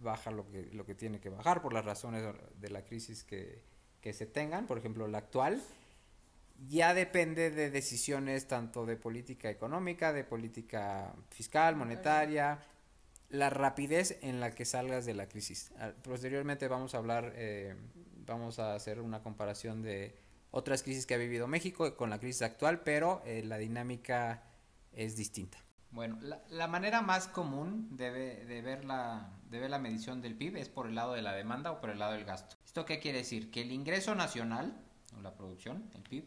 baja 0.00 0.30
lo 0.30 0.48
que, 0.48 0.70
lo 0.72 0.84
que 0.84 0.94
tiene 0.94 1.20
que 1.20 1.30
bajar 1.30 1.62
por 1.62 1.72
las 1.72 1.84
razones 1.84 2.24
de 2.58 2.70
la 2.70 2.84
crisis 2.84 3.24
que, 3.24 3.62
que 4.00 4.12
se 4.12 4.26
tengan, 4.26 4.66
por 4.66 4.78
ejemplo 4.78 5.06
la 5.08 5.18
actual, 5.18 5.62
ya 6.68 6.94
depende 6.94 7.50
de 7.50 7.70
decisiones 7.70 8.46
tanto 8.46 8.86
de 8.86 8.96
política 8.96 9.50
económica, 9.50 10.12
de 10.12 10.24
política 10.24 11.14
fiscal, 11.30 11.76
monetaria, 11.76 12.58
la 13.32 13.48
rapidez 13.48 14.18
en 14.22 14.40
la 14.40 14.54
que 14.54 14.64
salgas 14.64 15.06
de 15.06 15.14
la 15.14 15.26
crisis. 15.26 15.72
Ah, 15.78 15.92
Posteriormente 16.02 16.68
vamos 16.68 16.94
a 16.94 16.98
hablar, 16.98 17.32
eh, 17.34 17.74
vamos 18.26 18.58
a 18.58 18.74
hacer 18.74 19.00
una 19.00 19.22
comparación 19.22 19.82
de 19.82 20.14
otras 20.50 20.82
crisis 20.82 21.06
que 21.06 21.14
ha 21.14 21.18
vivido 21.18 21.48
México 21.48 21.96
con 21.96 22.10
la 22.10 22.20
crisis 22.20 22.42
actual, 22.42 22.82
pero 22.82 23.22
eh, 23.24 23.42
la 23.42 23.56
dinámica 23.56 24.42
es 24.92 25.16
distinta. 25.16 25.58
Bueno, 25.90 26.18
la, 26.48 26.68
manera 26.68 27.00
más 27.02 27.26
común 27.26 27.96
de, 27.96 28.10
de, 28.44 28.62
ver 28.62 28.84
la, 28.84 29.30
de 29.50 29.60
ver 29.60 29.70
la 29.70 29.78
medición 29.78 30.22
del 30.22 30.34
PIB 30.34 30.56
es 30.56 30.68
por 30.68 30.86
el 30.86 30.94
lado 30.94 31.14
de 31.14 31.22
la 31.22 31.32
demanda 31.32 31.72
o 31.72 31.80
por 31.80 31.90
el 31.90 31.98
lado 31.98 32.12
del 32.12 32.24
gasto. 32.24 32.56
¿Esto 32.64 32.84
qué 32.84 32.98
quiere 32.98 33.18
decir? 33.18 33.50
Que 33.50 33.62
el 33.62 33.72
ingreso 33.72 34.14
nacional, 34.14 34.74
o 35.18 35.22
la 35.22 35.34
producción, 35.34 35.90
el 35.94 36.02
PIB, 36.02 36.24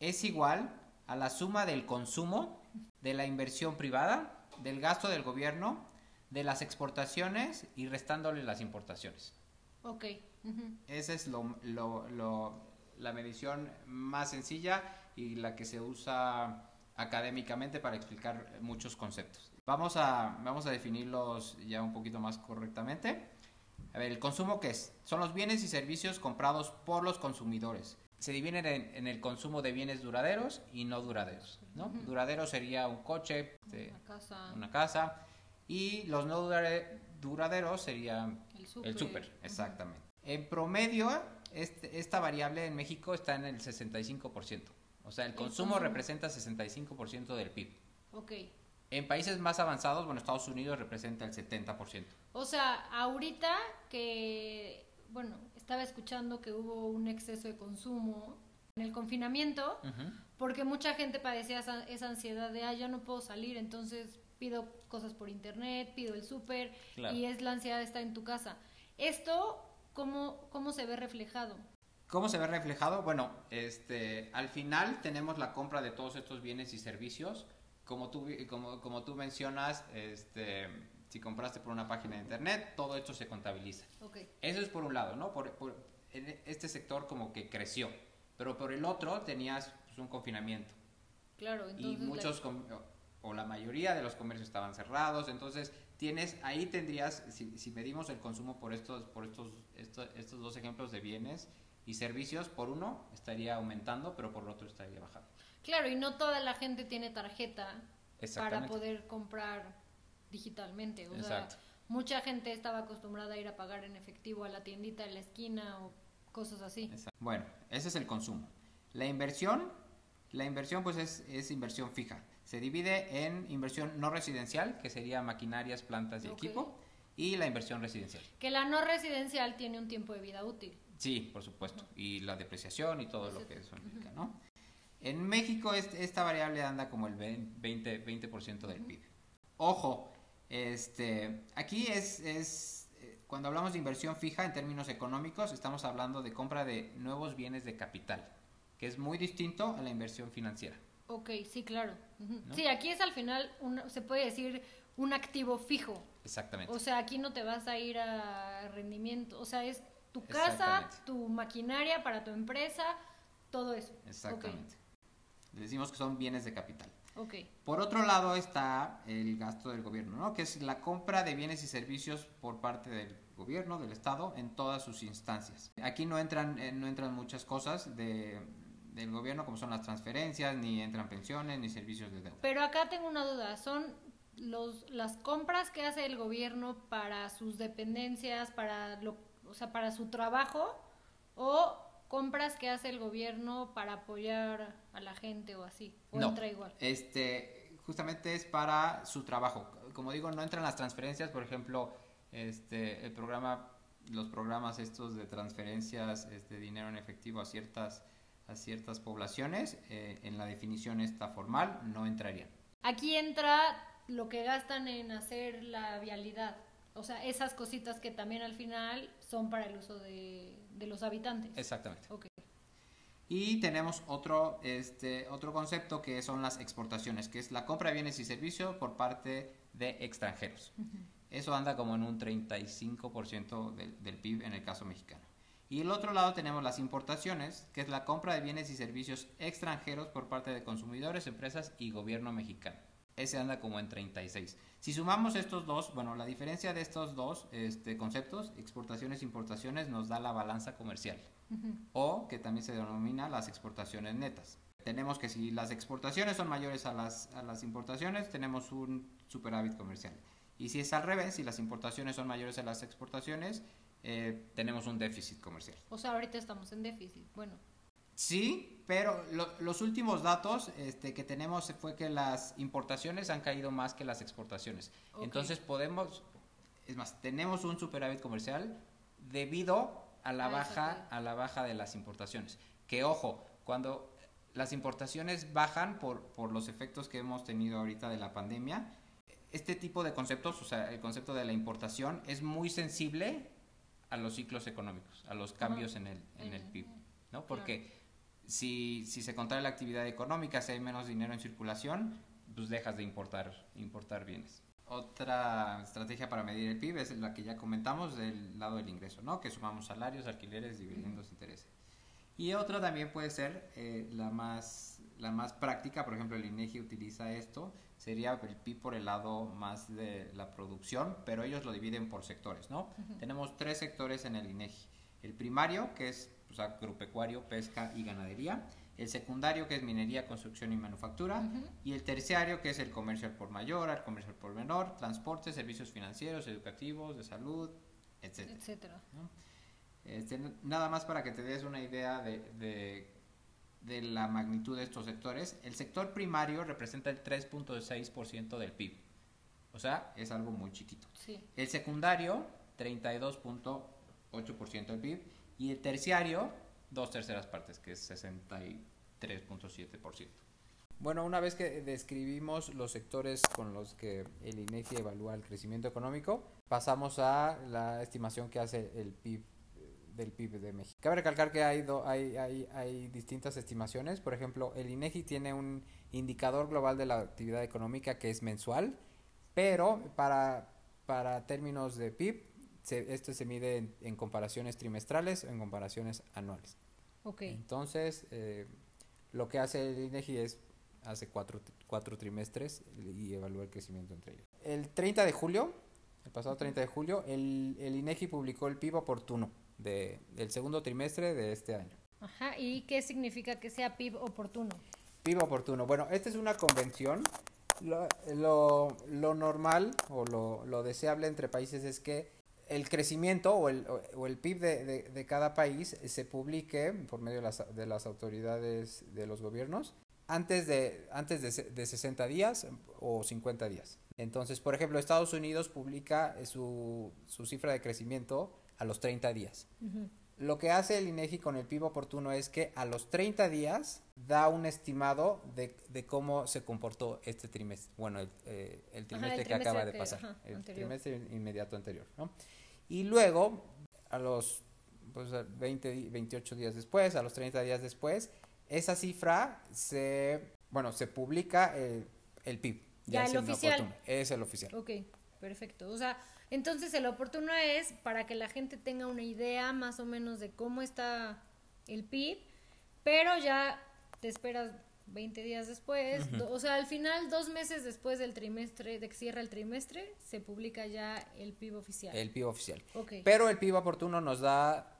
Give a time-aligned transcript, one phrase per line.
[0.00, 0.74] es igual
[1.06, 2.62] a la suma del consumo,
[3.00, 5.89] de la inversión privada, del gasto del gobierno,
[6.30, 9.34] de las exportaciones y restándole las importaciones.
[9.82, 10.04] Ok.
[10.88, 12.62] Esa es lo, lo,
[12.98, 14.82] la medición más sencilla
[15.16, 19.52] y la que se usa académicamente para explicar muchos conceptos.
[19.66, 23.28] Vamos a, vamos a definirlos ya un poquito más correctamente.
[23.92, 24.94] A ver, el consumo qué es?
[25.04, 27.98] Son los bienes y servicios comprados por los consumidores.
[28.18, 31.58] Se dividen en, el consumo de bienes duraderos y no duraderos.
[31.74, 31.88] ¿no?
[32.06, 34.52] Duradero sería un coche, este, una, casa.
[34.54, 35.26] una casa.
[35.70, 36.50] Y los no
[37.20, 38.36] duraderos sería
[38.82, 39.30] el súper.
[39.44, 40.02] exactamente.
[40.24, 41.08] En promedio,
[41.54, 44.62] este, esta variable en México está en el 65%.
[45.04, 47.70] O sea, el, consumo, representa 65% del PIB.
[48.14, 48.32] Ok.
[48.90, 52.04] En países más avanzados, bueno, Estados Unidos representa el 70%.
[52.32, 53.56] O sea, ahorita
[53.88, 58.36] que, bueno, estaba escuchando que hubo un exceso de consumo
[58.74, 59.78] en el confinamiento,
[60.36, 65.14] porque mucha gente padecía esa, ansiedad de, ah, ya no puedo salir, entonces pido cosas
[65.14, 66.74] por internet, pido el súper,
[67.14, 68.58] y es la ansiedad de estar en tu casa.
[68.98, 69.58] Esto,
[69.94, 71.56] ¿cómo, ¿cómo se ve reflejado?
[72.08, 73.02] ¿Cómo se ve reflejado?
[73.02, 77.46] Bueno, este, al final tenemos la compra de todos estos bienes y servicios.
[77.84, 80.68] Como tú, como, como tú mencionas, este,
[81.08, 83.84] si compraste por una página de internet, todo esto se contabiliza.
[84.00, 84.28] Okay.
[84.42, 85.32] Eso es por un lado, ¿no?
[85.32, 85.56] Por,
[86.12, 87.88] este sector como que creció,
[88.36, 90.74] pero por el otro tenías pues, un confinamiento.
[91.36, 92.02] Claro, entonces...
[92.02, 92.42] Y muchos,
[93.22, 98.08] o la mayoría de los comercios estaban cerrados, entonces tienes, ahí tendrías, si, si medimos
[98.08, 101.48] el consumo por estos, por estos, estos, estos dos ejemplos de bienes,
[101.86, 105.28] y servicios por uno estaría aumentando, pero por otro estaría bajando.
[105.64, 107.82] Claro, y no toda la gente tiene tarjeta
[108.36, 109.74] para poder comprar
[110.30, 111.08] digitalmente.
[111.08, 111.48] O sea,
[111.88, 115.20] mucha gente estaba acostumbrada a ir a pagar en efectivo a la tiendita de la
[115.20, 115.92] esquina o
[116.32, 116.90] cosas así.
[117.18, 118.48] Bueno, ese es el consumo.
[118.92, 119.72] La inversión,
[120.32, 122.22] la inversión pues es, es inversión fija.
[122.50, 126.76] Se divide en inversión no residencial, que sería maquinarias, plantas y equipo,
[127.16, 128.24] y la inversión residencial.
[128.40, 130.76] Que la no residencial tiene un tiempo de vida útil.
[130.98, 131.86] Sí, por supuesto.
[131.94, 134.40] Y la depreciación y todo lo que eso implica, ¿no?
[135.00, 139.00] En México esta variable anda como el 20%, 20 del PIB.
[139.58, 140.10] Ojo,
[140.48, 146.20] este, aquí es, es, eh, cuando hablamos de inversión fija en términos económicos, estamos hablando
[146.20, 148.28] de compra de nuevos bienes de capital,
[148.76, 150.76] que es muy distinto a la inversión financiera.
[151.10, 151.92] Ok, sí, claro.
[152.54, 153.50] Sí, aquí es al final,
[153.88, 154.62] se puede decir,
[154.96, 156.00] un activo fijo.
[156.24, 156.72] Exactamente.
[156.72, 160.88] O sea, aquí no te vas a ir a rendimiento, o sea, es tu casa,
[161.04, 162.84] tu maquinaria para tu empresa,
[163.50, 163.92] todo eso.
[164.06, 164.76] Exactamente.
[165.52, 166.88] Decimos que son bienes de capital.
[167.16, 167.50] Okay.
[167.64, 170.32] Por otro lado está el gasto del gobierno, ¿no?
[170.32, 174.54] que es la compra de bienes y servicios por parte del gobierno, del Estado, en
[174.54, 175.72] todas sus instancias.
[175.82, 178.38] Aquí no entran, eh, no entran muchas cosas de,
[179.00, 182.36] del gobierno, como son las transferencias, ni entran pensiones, ni servicios de deuda.
[182.40, 183.86] Pero acá tengo una duda, ¿son
[184.36, 189.16] los, las compras que hace el gobierno para sus dependencias, para lo
[189.50, 190.80] o sea, para su trabajo
[191.34, 191.76] o
[192.08, 196.74] compras que hace el gobierno para apoyar a la gente o así, o entra igual.
[196.80, 199.66] Este, justamente es para su trabajo.
[199.92, 201.92] Como digo, no entran las transferencias, por ejemplo,
[202.32, 203.70] este, el programa,
[204.08, 208.04] los programas estos de transferencias de este, dinero en efectivo a ciertas,
[208.50, 212.48] a ciertas poblaciones, eh, en la definición esta formal no entrarían.
[212.82, 213.60] Aquí entra
[214.08, 216.56] lo que gastan en hacer la vialidad.
[216.94, 221.52] O sea, esas cositas que también al final son para el uso de, los habitantes.
[221.56, 222.08] Exactamente.
[223.28, 227.94] Y tenemos otro, este, otro concepto que son las exportaciones, que es la compra de
[227.94, 230.72] bienes y servicios por parte de extranjeros.
[231.30, 235.29] Eso anda como en un 35% del, del PIB en el caso mexicano.
[235.70, 239.28] Y el otro lado tenemos las importaciones, que es la compra de bienes y servicios
[239.38, 242.76] extranjeros por parte de consumidores, empresas y gobierno mexicano
[243.22, 244.56] ese anda como en 36.
[244.80, 249.88] Si sumamos estos dos, bueno, la diferencia de estos dos este, conceptos, exportaciones e importaciones,
[249.88, 251.18] nos da la balanza comercial,
[251.92, 254.58] o que también se denomina las exportaciones netas.
[254.84, 259.76] Tenemos que si las exportaciones son mayores a las, a las importaciones, tenemos un superávit
[259.76, 260.14] comercial.
[260.58, 263.62] Y si es al revés, si las importaciones son mayores a las exportaciones,
[264.02, 265.76] eh, tenemos un déficit comercial.
[265.88, 267.26] O sea, ahorita estamos en déficit.
[267.34, 267.58] Bueno,
[268.20, 269.24] Sí, pero
[269.60, 274.20] los últimos datos este, que tenemos fue que las importaciones han caído más que las
[274.20, 274.92] exportaciones.
[275.22, 276.22] Entonces podemos,
[276.86, 278.78] es más, tenemos un superávit comercial
[279.32, 282.58] debido a la baja, a la baja de las importaciones.
[282.86, 284.14] Que ojo, cuando
[284.52, 288.98] las importaciones bajan por, por los efectos que hemos tenido ahorita de la pandemia.
[289.50, 293.50] Este tipo de conceptos, o sea, el concepto de la importación es muy sensible
[294.10, 296.86] a los ciclos económicos, a los cambios en el, en el PIB,
[297.32, 297.46] ¿no?
[297.46, 298.00] Porque
[298.46, 302.20] si, si se contrae la actividad económica, si hay menos dinero en circulación,
[302.54, 304.62] pues dejas de importar, importar bienes.
[304.86, 309.22] Otra estrategia para medir el PIB es la que ya comentamos del lado del ingreso,
[309.22, 309.40] ¿no?
[309.40, 311.68] Que sumamos salarios, alquileres, dividendos, intereses.
[312.36, 316.80] Y otra también puede ser eh, la, más, la más práctica, por ejemplo el INEGI
[316.80, 321.72] utiliza esto, sería el PIB por el lado más de la producción, pero ellos lo
[321.72, 322.88] dividen por sectores, ¿no?
[323.18, 324.88] Tenemos tres sectores en el INEGI.
[325.22, 328.70] El primario, que es pues, agropecuario, pesca y ganadería.
[328.96, 331.42] El secundario, que es minería, construcción y manufactura.
[331.84, 334.96] Y el terciario, que es el comercio al por mayor, el comercio al por menor,
[334.96, 337.70] transporte, servicios financieros, educativos, de salud,
[338.22, 338.58] etcétera.
[338.58, 339.00] etcétera.
[340.06, 343.19] Este, nada más para que te des una idea de, de,
[343.86, 345.58] la magnitud de estos sectores.
[345.62, 348.98] El sector primario representa el 3.6% del PIB.
[349.72, 351.08] O sea, es algo muy chiquito.
[351.56, 352.46] El secundario,
[352.78, 355.20] 32.8% del PIB.
[355.58, 356.50] Y el terciario,
[356.90, 360.28] dos terceras partes, que es 63.7%.
[360.98, 365.88] Bueno, una vez que describimos los sectores con los que el INEGI evalúa el crecimiento
[365.88, 369.42] económico, pasamos a la estimación que hace el PIB
[370.20, 370.98] del PIB de México.
[371.00, 374.20] Cabe recalcar que hay, hay, hay, hay, distintas estimaciones.
[374.20, 378.98] Por ejemplo, el INEGI tiene un indicador global de la actividad económica que es mensual,
[379.54, 380.68] pero para,
[381.06, 382.44] para términos de PIB,
[382.82, 386.76] se, esto se mide en, comparaciones trimestrales o en comparaciones anuales.
[387.22, 387.54] Okay.
[387.54, 388.66] Entonces, eh,
[389.32, 390.58] lo que hace el INEGI es
[391.04, 394.46] hace cuatro, cuatro trimestres y evalúa el crecimiento entre ellos.
[394.62, 395.72] El 30 de julio,
[396.26, 399.50] el pasado 30 de julio, el, el INEGI publicó el PIB oportuno
[399.82, 401.96] de, del segundo trimestre de este año.
[402.20, 404.70] Ajá, ¿y qué significa que sea PIB oportuno?
[405.22, 405.86] PIB oportuno.
[405.86, 407.22] Bueno, esta es una convención.
[407.80, 408.08] Lo,
[409.08, 412.30] lo, normal o lo, lo, deseable entre países es que
[412.68, 417.38] el crecimiento o el, o el PIB de, de, cada país se publique por medio
[417.38, 419.94] de las, de las autoridades de los gobiernos
[420.26, 422.66] antes de, antes de, de 60 días
[423.00, 423.98] o 50 días.
[424.16, 429.68] Entonces, por ejemplo, Estados Unidos publica su, su cifra de crecimiento a los 30 días.
[430.38, 434.02] Lo que hace el INEGI con el PIB oportuno es que a los 30 días
[434.16, 439.84] da un estimado de, cómo se comportó este trimestre, bueno, el, eh, trimestre que acaba
[439.84, 442.32] de pasar, el trimestre inmediato anterior, ¿no?
[442.88, 443.66] Y luego,
[444.08, 444.62] a los
[445.12, 448.30] pues, 20, 28 días después, a los 30 días después,
[448.70, 452.06] esa cifra se, bueno, se publica el,
[452.44, 452.82] el PIB.
[453.06, 453.94] Ya, el oficial.
[454.06, 454.74] Es el oficial.
[454.74, 454.90] Ok,
[455.38, 455.90] perfecto.
[455.90, 456.16] O sea,
[456.50, 460.50] entonces el oportuno es para que la gente tenga una idea más o menos de
[460.50, 461.42] cómo está
[461.86, 462.38] el PIB,
[463.02, 463.80] pero ya
[464.20, 464.72] te esperas
[465.06, 469.40] 20 días después, o sea, al final, dos meses después del trimestre, de que cierra
[469.40, 472.16] el trimestre, se publica ya el PIB oficial.
[472.16, 472.82] El PIB oficial.
[473.24, 474.99] Pero el PIB oportuno nos da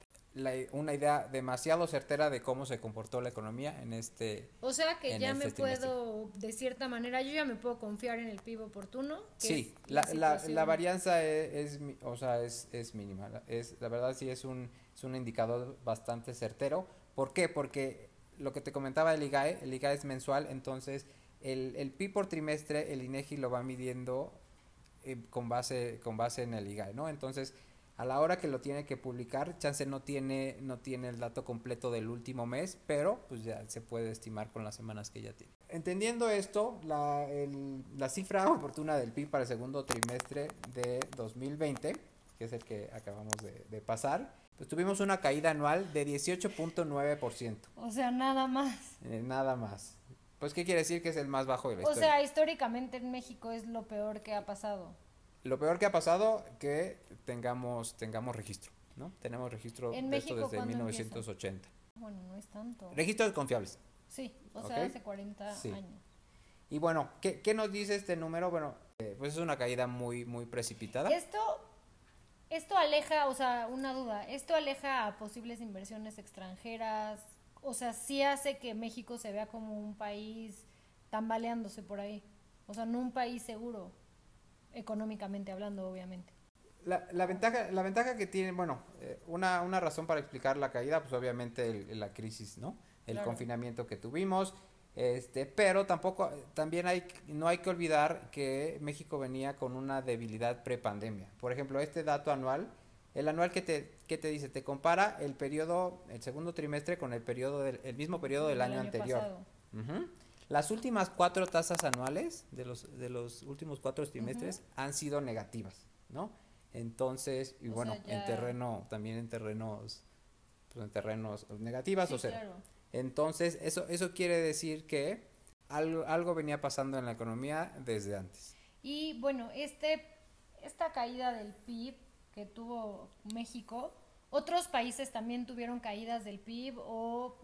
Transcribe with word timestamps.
una 0.73 0.95
idea 0.95 1.27
demasiado 1.27 1.87
certera 1.88 2.31
de 2.31 2.40
cómo 2.40 2.64
se 2.64 2.79
comportó 2.79 3.21
la 3.21 3.31
economía 3.31 3.81
en 3.83 3.93
este 3.93 4.49
O 4.61 4.73
sea 4.73 4.99
que 5.01 5.19
ya 5.19 5.35
me 5.35 5.47
este 5.47 5.61
puedo, 5.61 6.31
de 6.37 6.53
cierta 6.53 6.88
manera, 6.88 7.21
yo 7.21 7.33
ya 7.33 7.45
me 7.45 7.57
puedo 7.57 7.79
confiar 7.79 8.21
en 8.21 8.29
el 8.29 8.40
PIB 8.40 8.62
oportuno. 8.62 9.21
sí, 9.38 9.75
la, 9.88 10.07
la, 10.14 10.40
la, 10.47 10.64
varianza 10.64 11.25
es, 11.25 11.75
es, 11.75 11.81
o 12.03 12.16
sea, 12.16 12.43
es, 12.43 12.69
es 12.71 12.95
mínima. 12.95 13.43
Es, 13.49 13.75
la 13.81 13.88
verdad 13.88 14.14
sí 14.14 14.31
es 14.31 14.45
un, 14.45 14.71
es 14.95 15.03
un 15.03 15.16
indicador 15.16 15.77
bastante 15.85 16.33
certero. 16.35 16.87
¿Por 17.16 17.33
qué? 17.33 17.49
Porque 17.49 18.09
lo 18.38 18.53
que 18.53 18.61
te 18.61 18.71
comentaba 18.71 19.12
el 19.14 19.23
IGAE, 19.23 19.59
el 19.62 19.75
IGAE 19.75 19.95
es 19.95 20.05
mensual, 20.05 20.47
entonces 20.49 21.07
el, 21.40 21.75
el 21.77 21.90
PIB 21.90 22.12
por 22.12 22.29
trimestre, 22.29 22.93
el 22.93 23.03
INEGI 23.03 23.37
lo 23.37 23.51
va 23.51 23.62
midiendo 23.62 24.33
eh, 25.05 25.16
con, 25.31 25.49
base, 25.49 26.01
con 26.03 26.16
base 26.16 26.43
en 26.43 26.55
el 26.55 26.69
IGAE, 26.69 26.95
¿no? 26.95 27.09
Entonces 27.09 27.55
a 28.00 28.06
la 28.06 28.18
hora 28.18 28.38
que 28.38 28.48
lo 28.48 28.62
tiene 28.62 28.86
que 28.86 28.96
publicar, 28.96 29.58
chance 29.58 29.84
no 29.84 30.00
tiene, 30.00 30.56
no 30.62 30.78
tiene 30.78 31.10
el 31.10 31.18
dato 31.18 31.44
completo 31.44 31.90
del 31.90 32.08
último 32.08 32.46
mes, 32.46 32.78
pero 32.86 33.26
pues 33.28 33.44
ya 33.44 33.62
se 33.68 33.82
puede 33.82 34.10
estimar 34.10 34.50
con 34.52 34.64
las 34.64 34.74
semanas 34.74 35.10
que 35.10 35.20
ya 35.20 35.34
tiene. 35.34 35.52
Entendiendo 35.68 36.30
esto, 36.30 36.80
la, 36.82 37.26
la 37.98 38.08
cifra 38.08 38.48
oportuna 38.50 38.96
del 38.96 39.12
PIB 39.12 39.28
para 39.28 39.42
el 39.42 39.48
segundo 39.48 39.84
trimestre 39.84 40.48
de 40.72 41.00
2020, 41.14 41.94
que 42.38 42.44
es 42.46 42.54
el 42.54 42.64
que 42.64 42.88
acabamos 42.94 43.34
de, 43.68 43.80
pasar, 43.82 44.34
pues 44.56 44.66
tuvimos 44.66 45.00
una 45.00 45.20
caída 45.20 45.50
anual 45.50 45.92
de 45.92 46.06
18.9%. 46.06 47.56
O 47.76 47.90
sea, 47.90 48.10
nada 48.10 48.46
más. 48.46 48.96
Eh, 49.04 49.22
nada 49.22 49.56
más. 49.56 49.98
Pues, 50.38 50.54
¿qué 50.54 50.64
quiere 50.64 50.80
decir 50.80 51.02
que 51.02 51.10
es 51.10 51.18
el 51.18 51.28
más 51.28 51.44
bajo 51.44 51.68
de 51.68 51.76
la 51.76 51.82
historia? 51.82 52.00
O 52.00 52.02
sea, 52.02 52.22
históricamente 52.22 52.96
en 52.96 53.10
México 53.10 53.52
es 53.52 53.66
lo 53.66 53.86
peor 53.86 54.22
que 54.22 54.32
ha 54.32 54.46
pasado. 54.46 54.96
Lo 55.42 55.59
peor 55.59 55.79
que 55.79 55.87
ha 55.87 55.92
pasado 55.92 56.44
que 56.59 56.98
tengamos 57.24 57.96
tengamos 57.96 58.37
registro, 58.37 58.72
¿no? 58.96 59.12
Tenemos 59.20 59.50
registro 59.50 59.90
de 59.90 60.16
esto 60.16 60.37
desde 60.37 60.64
1980. 60.64 61.68
Bueno, 61.94 62.22
no 62.22 62.37
es 62.37 62.46
tanto. 62.48 62.92
Registros 62.94 63.33
confiables. 63.33 63.79
Sí, 64.09 64.35
o 64.55 64.66
sea, 64.66 64.85
hace 64.85 65.03
40 65.03 65.48
años. 65.48 66.03
Y 66.68 66.79
bueno, 66.79 67.11
¿qué, 67.20 67.40
¿qué, 67.40 67.55
nos 67.55 67.72
dice 67.72 67.94
este 67.94 68.16
número? 68.16 68.50
Bueno, 68.50 68.74
eh, 68.98 69.16
pues 69.18 69.33
es 69.35 69.38
una 69.38 69.57
caída 69.57 69.87
muy, 69.87 70.24
muy 70.24 70.46
precipitada. 70.46 71.11
Esto, 71.11 71.38
esto 72.48 72.76
aleja, 72.76 73.29
o 73.29 73.35
sea, 73.35 73.66
una 73.70 73.92
duda, 73.92 74.29
esto 74.29 74.55
aleja 74.55 75.07
a 75.07 75.18
posibles 75.18 75.61
inversiones 75.61 76.18
extranjeras, 76.18 77.20
o 77.62 77.74
sea, 77.74 77.92
sí 77.92 78.22
hace 78.22 78.59
que 78.59 78.74
México 78.74 79.18
se 79.18 79.33
vea 79.33 79.46
como 79.46 79.79
un 79.79 79.94
país 79.94 80.64
tambaleándose 81.11 81.83
por 81.83 81.98
ahí, 81.98 82.22
o 82.66 82.74
sea, 82.74 82.87
no 82.87 83.00
un 83.00 83.12
país 83.12 83.42
seguro 83.42 83.92
económicamente 84.74 85.52
hablando, 85.52 85.88
obviamente. 85.88 86.33
La, 86.85 87.06
la, 87.12 87.26
ventaja, 87.26 87.70
la 87.70 87.83
ventaja 87.83 88.16
que 88.16 88.26
tiene, 88.26 88.52
bueno, 88.52 88.83
eh, 89.00 89.18
una, 89.26 89.62
una 89.62 89.80
razón 89.80 90.06
para 90.06 90.20
explicar 90.20 90.56
la 90.56 90.70
caída, 90.70 91.02
pues 91.02 91.12
obviamente 91.12 91.94
la 91.94 92.12
crisis, 92.12 92.59
¿no? 92.59 92.78
El 93.06 93.20
confinamiento 93.22 93.87
que 93.87 93.96
tuvimos, 93.96 94.54
este, 94.96 95.46
pero 95.46 95.87
tampoco, 95.87 96.30
también 96.54 96.87
hay, 96.87 97.04
no 97.26 97.48
hay 97.48 97.59
que 97.59 97.70
olvidar 97.70 98.30
que 98.30 98.78
México 98.80 99.18
venía 99.18 99.56
con 99.56 99.76
una 99.76 100.02
debilidad 100.02 100.62
prepandemia. 100.62 101.28
Por 101.38 101.52
ejemplo, 101.52 101.80
este 101.80 102.02
dato 102.02 102.33
anual 102.33 102.72
El 103.14 103.28
anual 103.28 103.50
que 103.50 103.62
te, 103.62 103.98
que 104.06 104.18
te 104.18 104.28
dice, 104.28 104.48
te 104.48 104.62
compara 104.62 105.16
el 105.20 105.35
periodo, 105.35 106.04
el 106.11 106.22
segundo 106.22 106.54
trimestre 106.54 106.96
con 106.98 107.12
el 107.12 107.22
periodo 107.22 107.62
del 107.62 107.80
el 107.83 107.96
mismo 107.96 108.20
periodo 108.20 108.48
del 108.48 108.61
año, 108.61 108.78
anterior. 108.78 109.38
Las 110.50 110.70
últimas 110.70 111.08
cuatro 111.08 111.46
tasas 111.46 111.82
anuales 111.84 112.44
de 112.50 112.64
los, 112.66 112.98
de 112.98 113.08
los 113.08 113.42
últimos 113.44 113.80
cuatro 113.80 114.06
trimestres 114.06 114.62
han 114.76 114.92
sido 114.92 115.20
negativas, 115.22 115.86
¿no? 116.10 116.30
Entonces, 116.74 117.54
y 117.60 117.68
O 117.68 117.72
bueno, 117.72 117.94
sea, 117.94 118.04
ya- 118.04 118.14
en 118.20 118.24
terreno, 118.26 118.86
también 118.90 119.16
en 119.16 119.28
terrenos, 119.28 120.02
pues 120.72 120.84
en 120.84 120.90
terrenos 120.90 121.48
negativas, 121.60 122.08
Sí, 122.08 122.14
o 122.16 122.18
sea, 122.18 122.30
claro. 122.32 122.54
entonces 122.92 123.58
eso, 123.62 123.86
eso 123.88 124.12
quiere 124.12 124.36
decir 124.38 124.86
que 124.88 125.28
algo, 125.68 126.04
algo 126.06 126.34
venía 126.34 126.60
pasando 126.60 126.98
en 126.98 127.06
la 127.06 127.12
economía 127.12 127.72
desde 127.84 128.16
antes. 128.16 128.56
Y 128.82 129.20
bueno, 129.20 129.50
este, 129.54 130.04
esta 130.62 130.92
caída 130.92 131.32
del 131.32 131.54
PIB 131.54 131.94
que 132.32 132.44
tuvo 132.44 133.08
México, 133.34 133.94
otros 134.30 134.66
países 134.68 135.12
también 135.12 135.46
tuvieron 135.46 135.78
caídas 135.80 136.24
del 136.24 136.38
PIB 136.40 136.74
o 136.78 137.36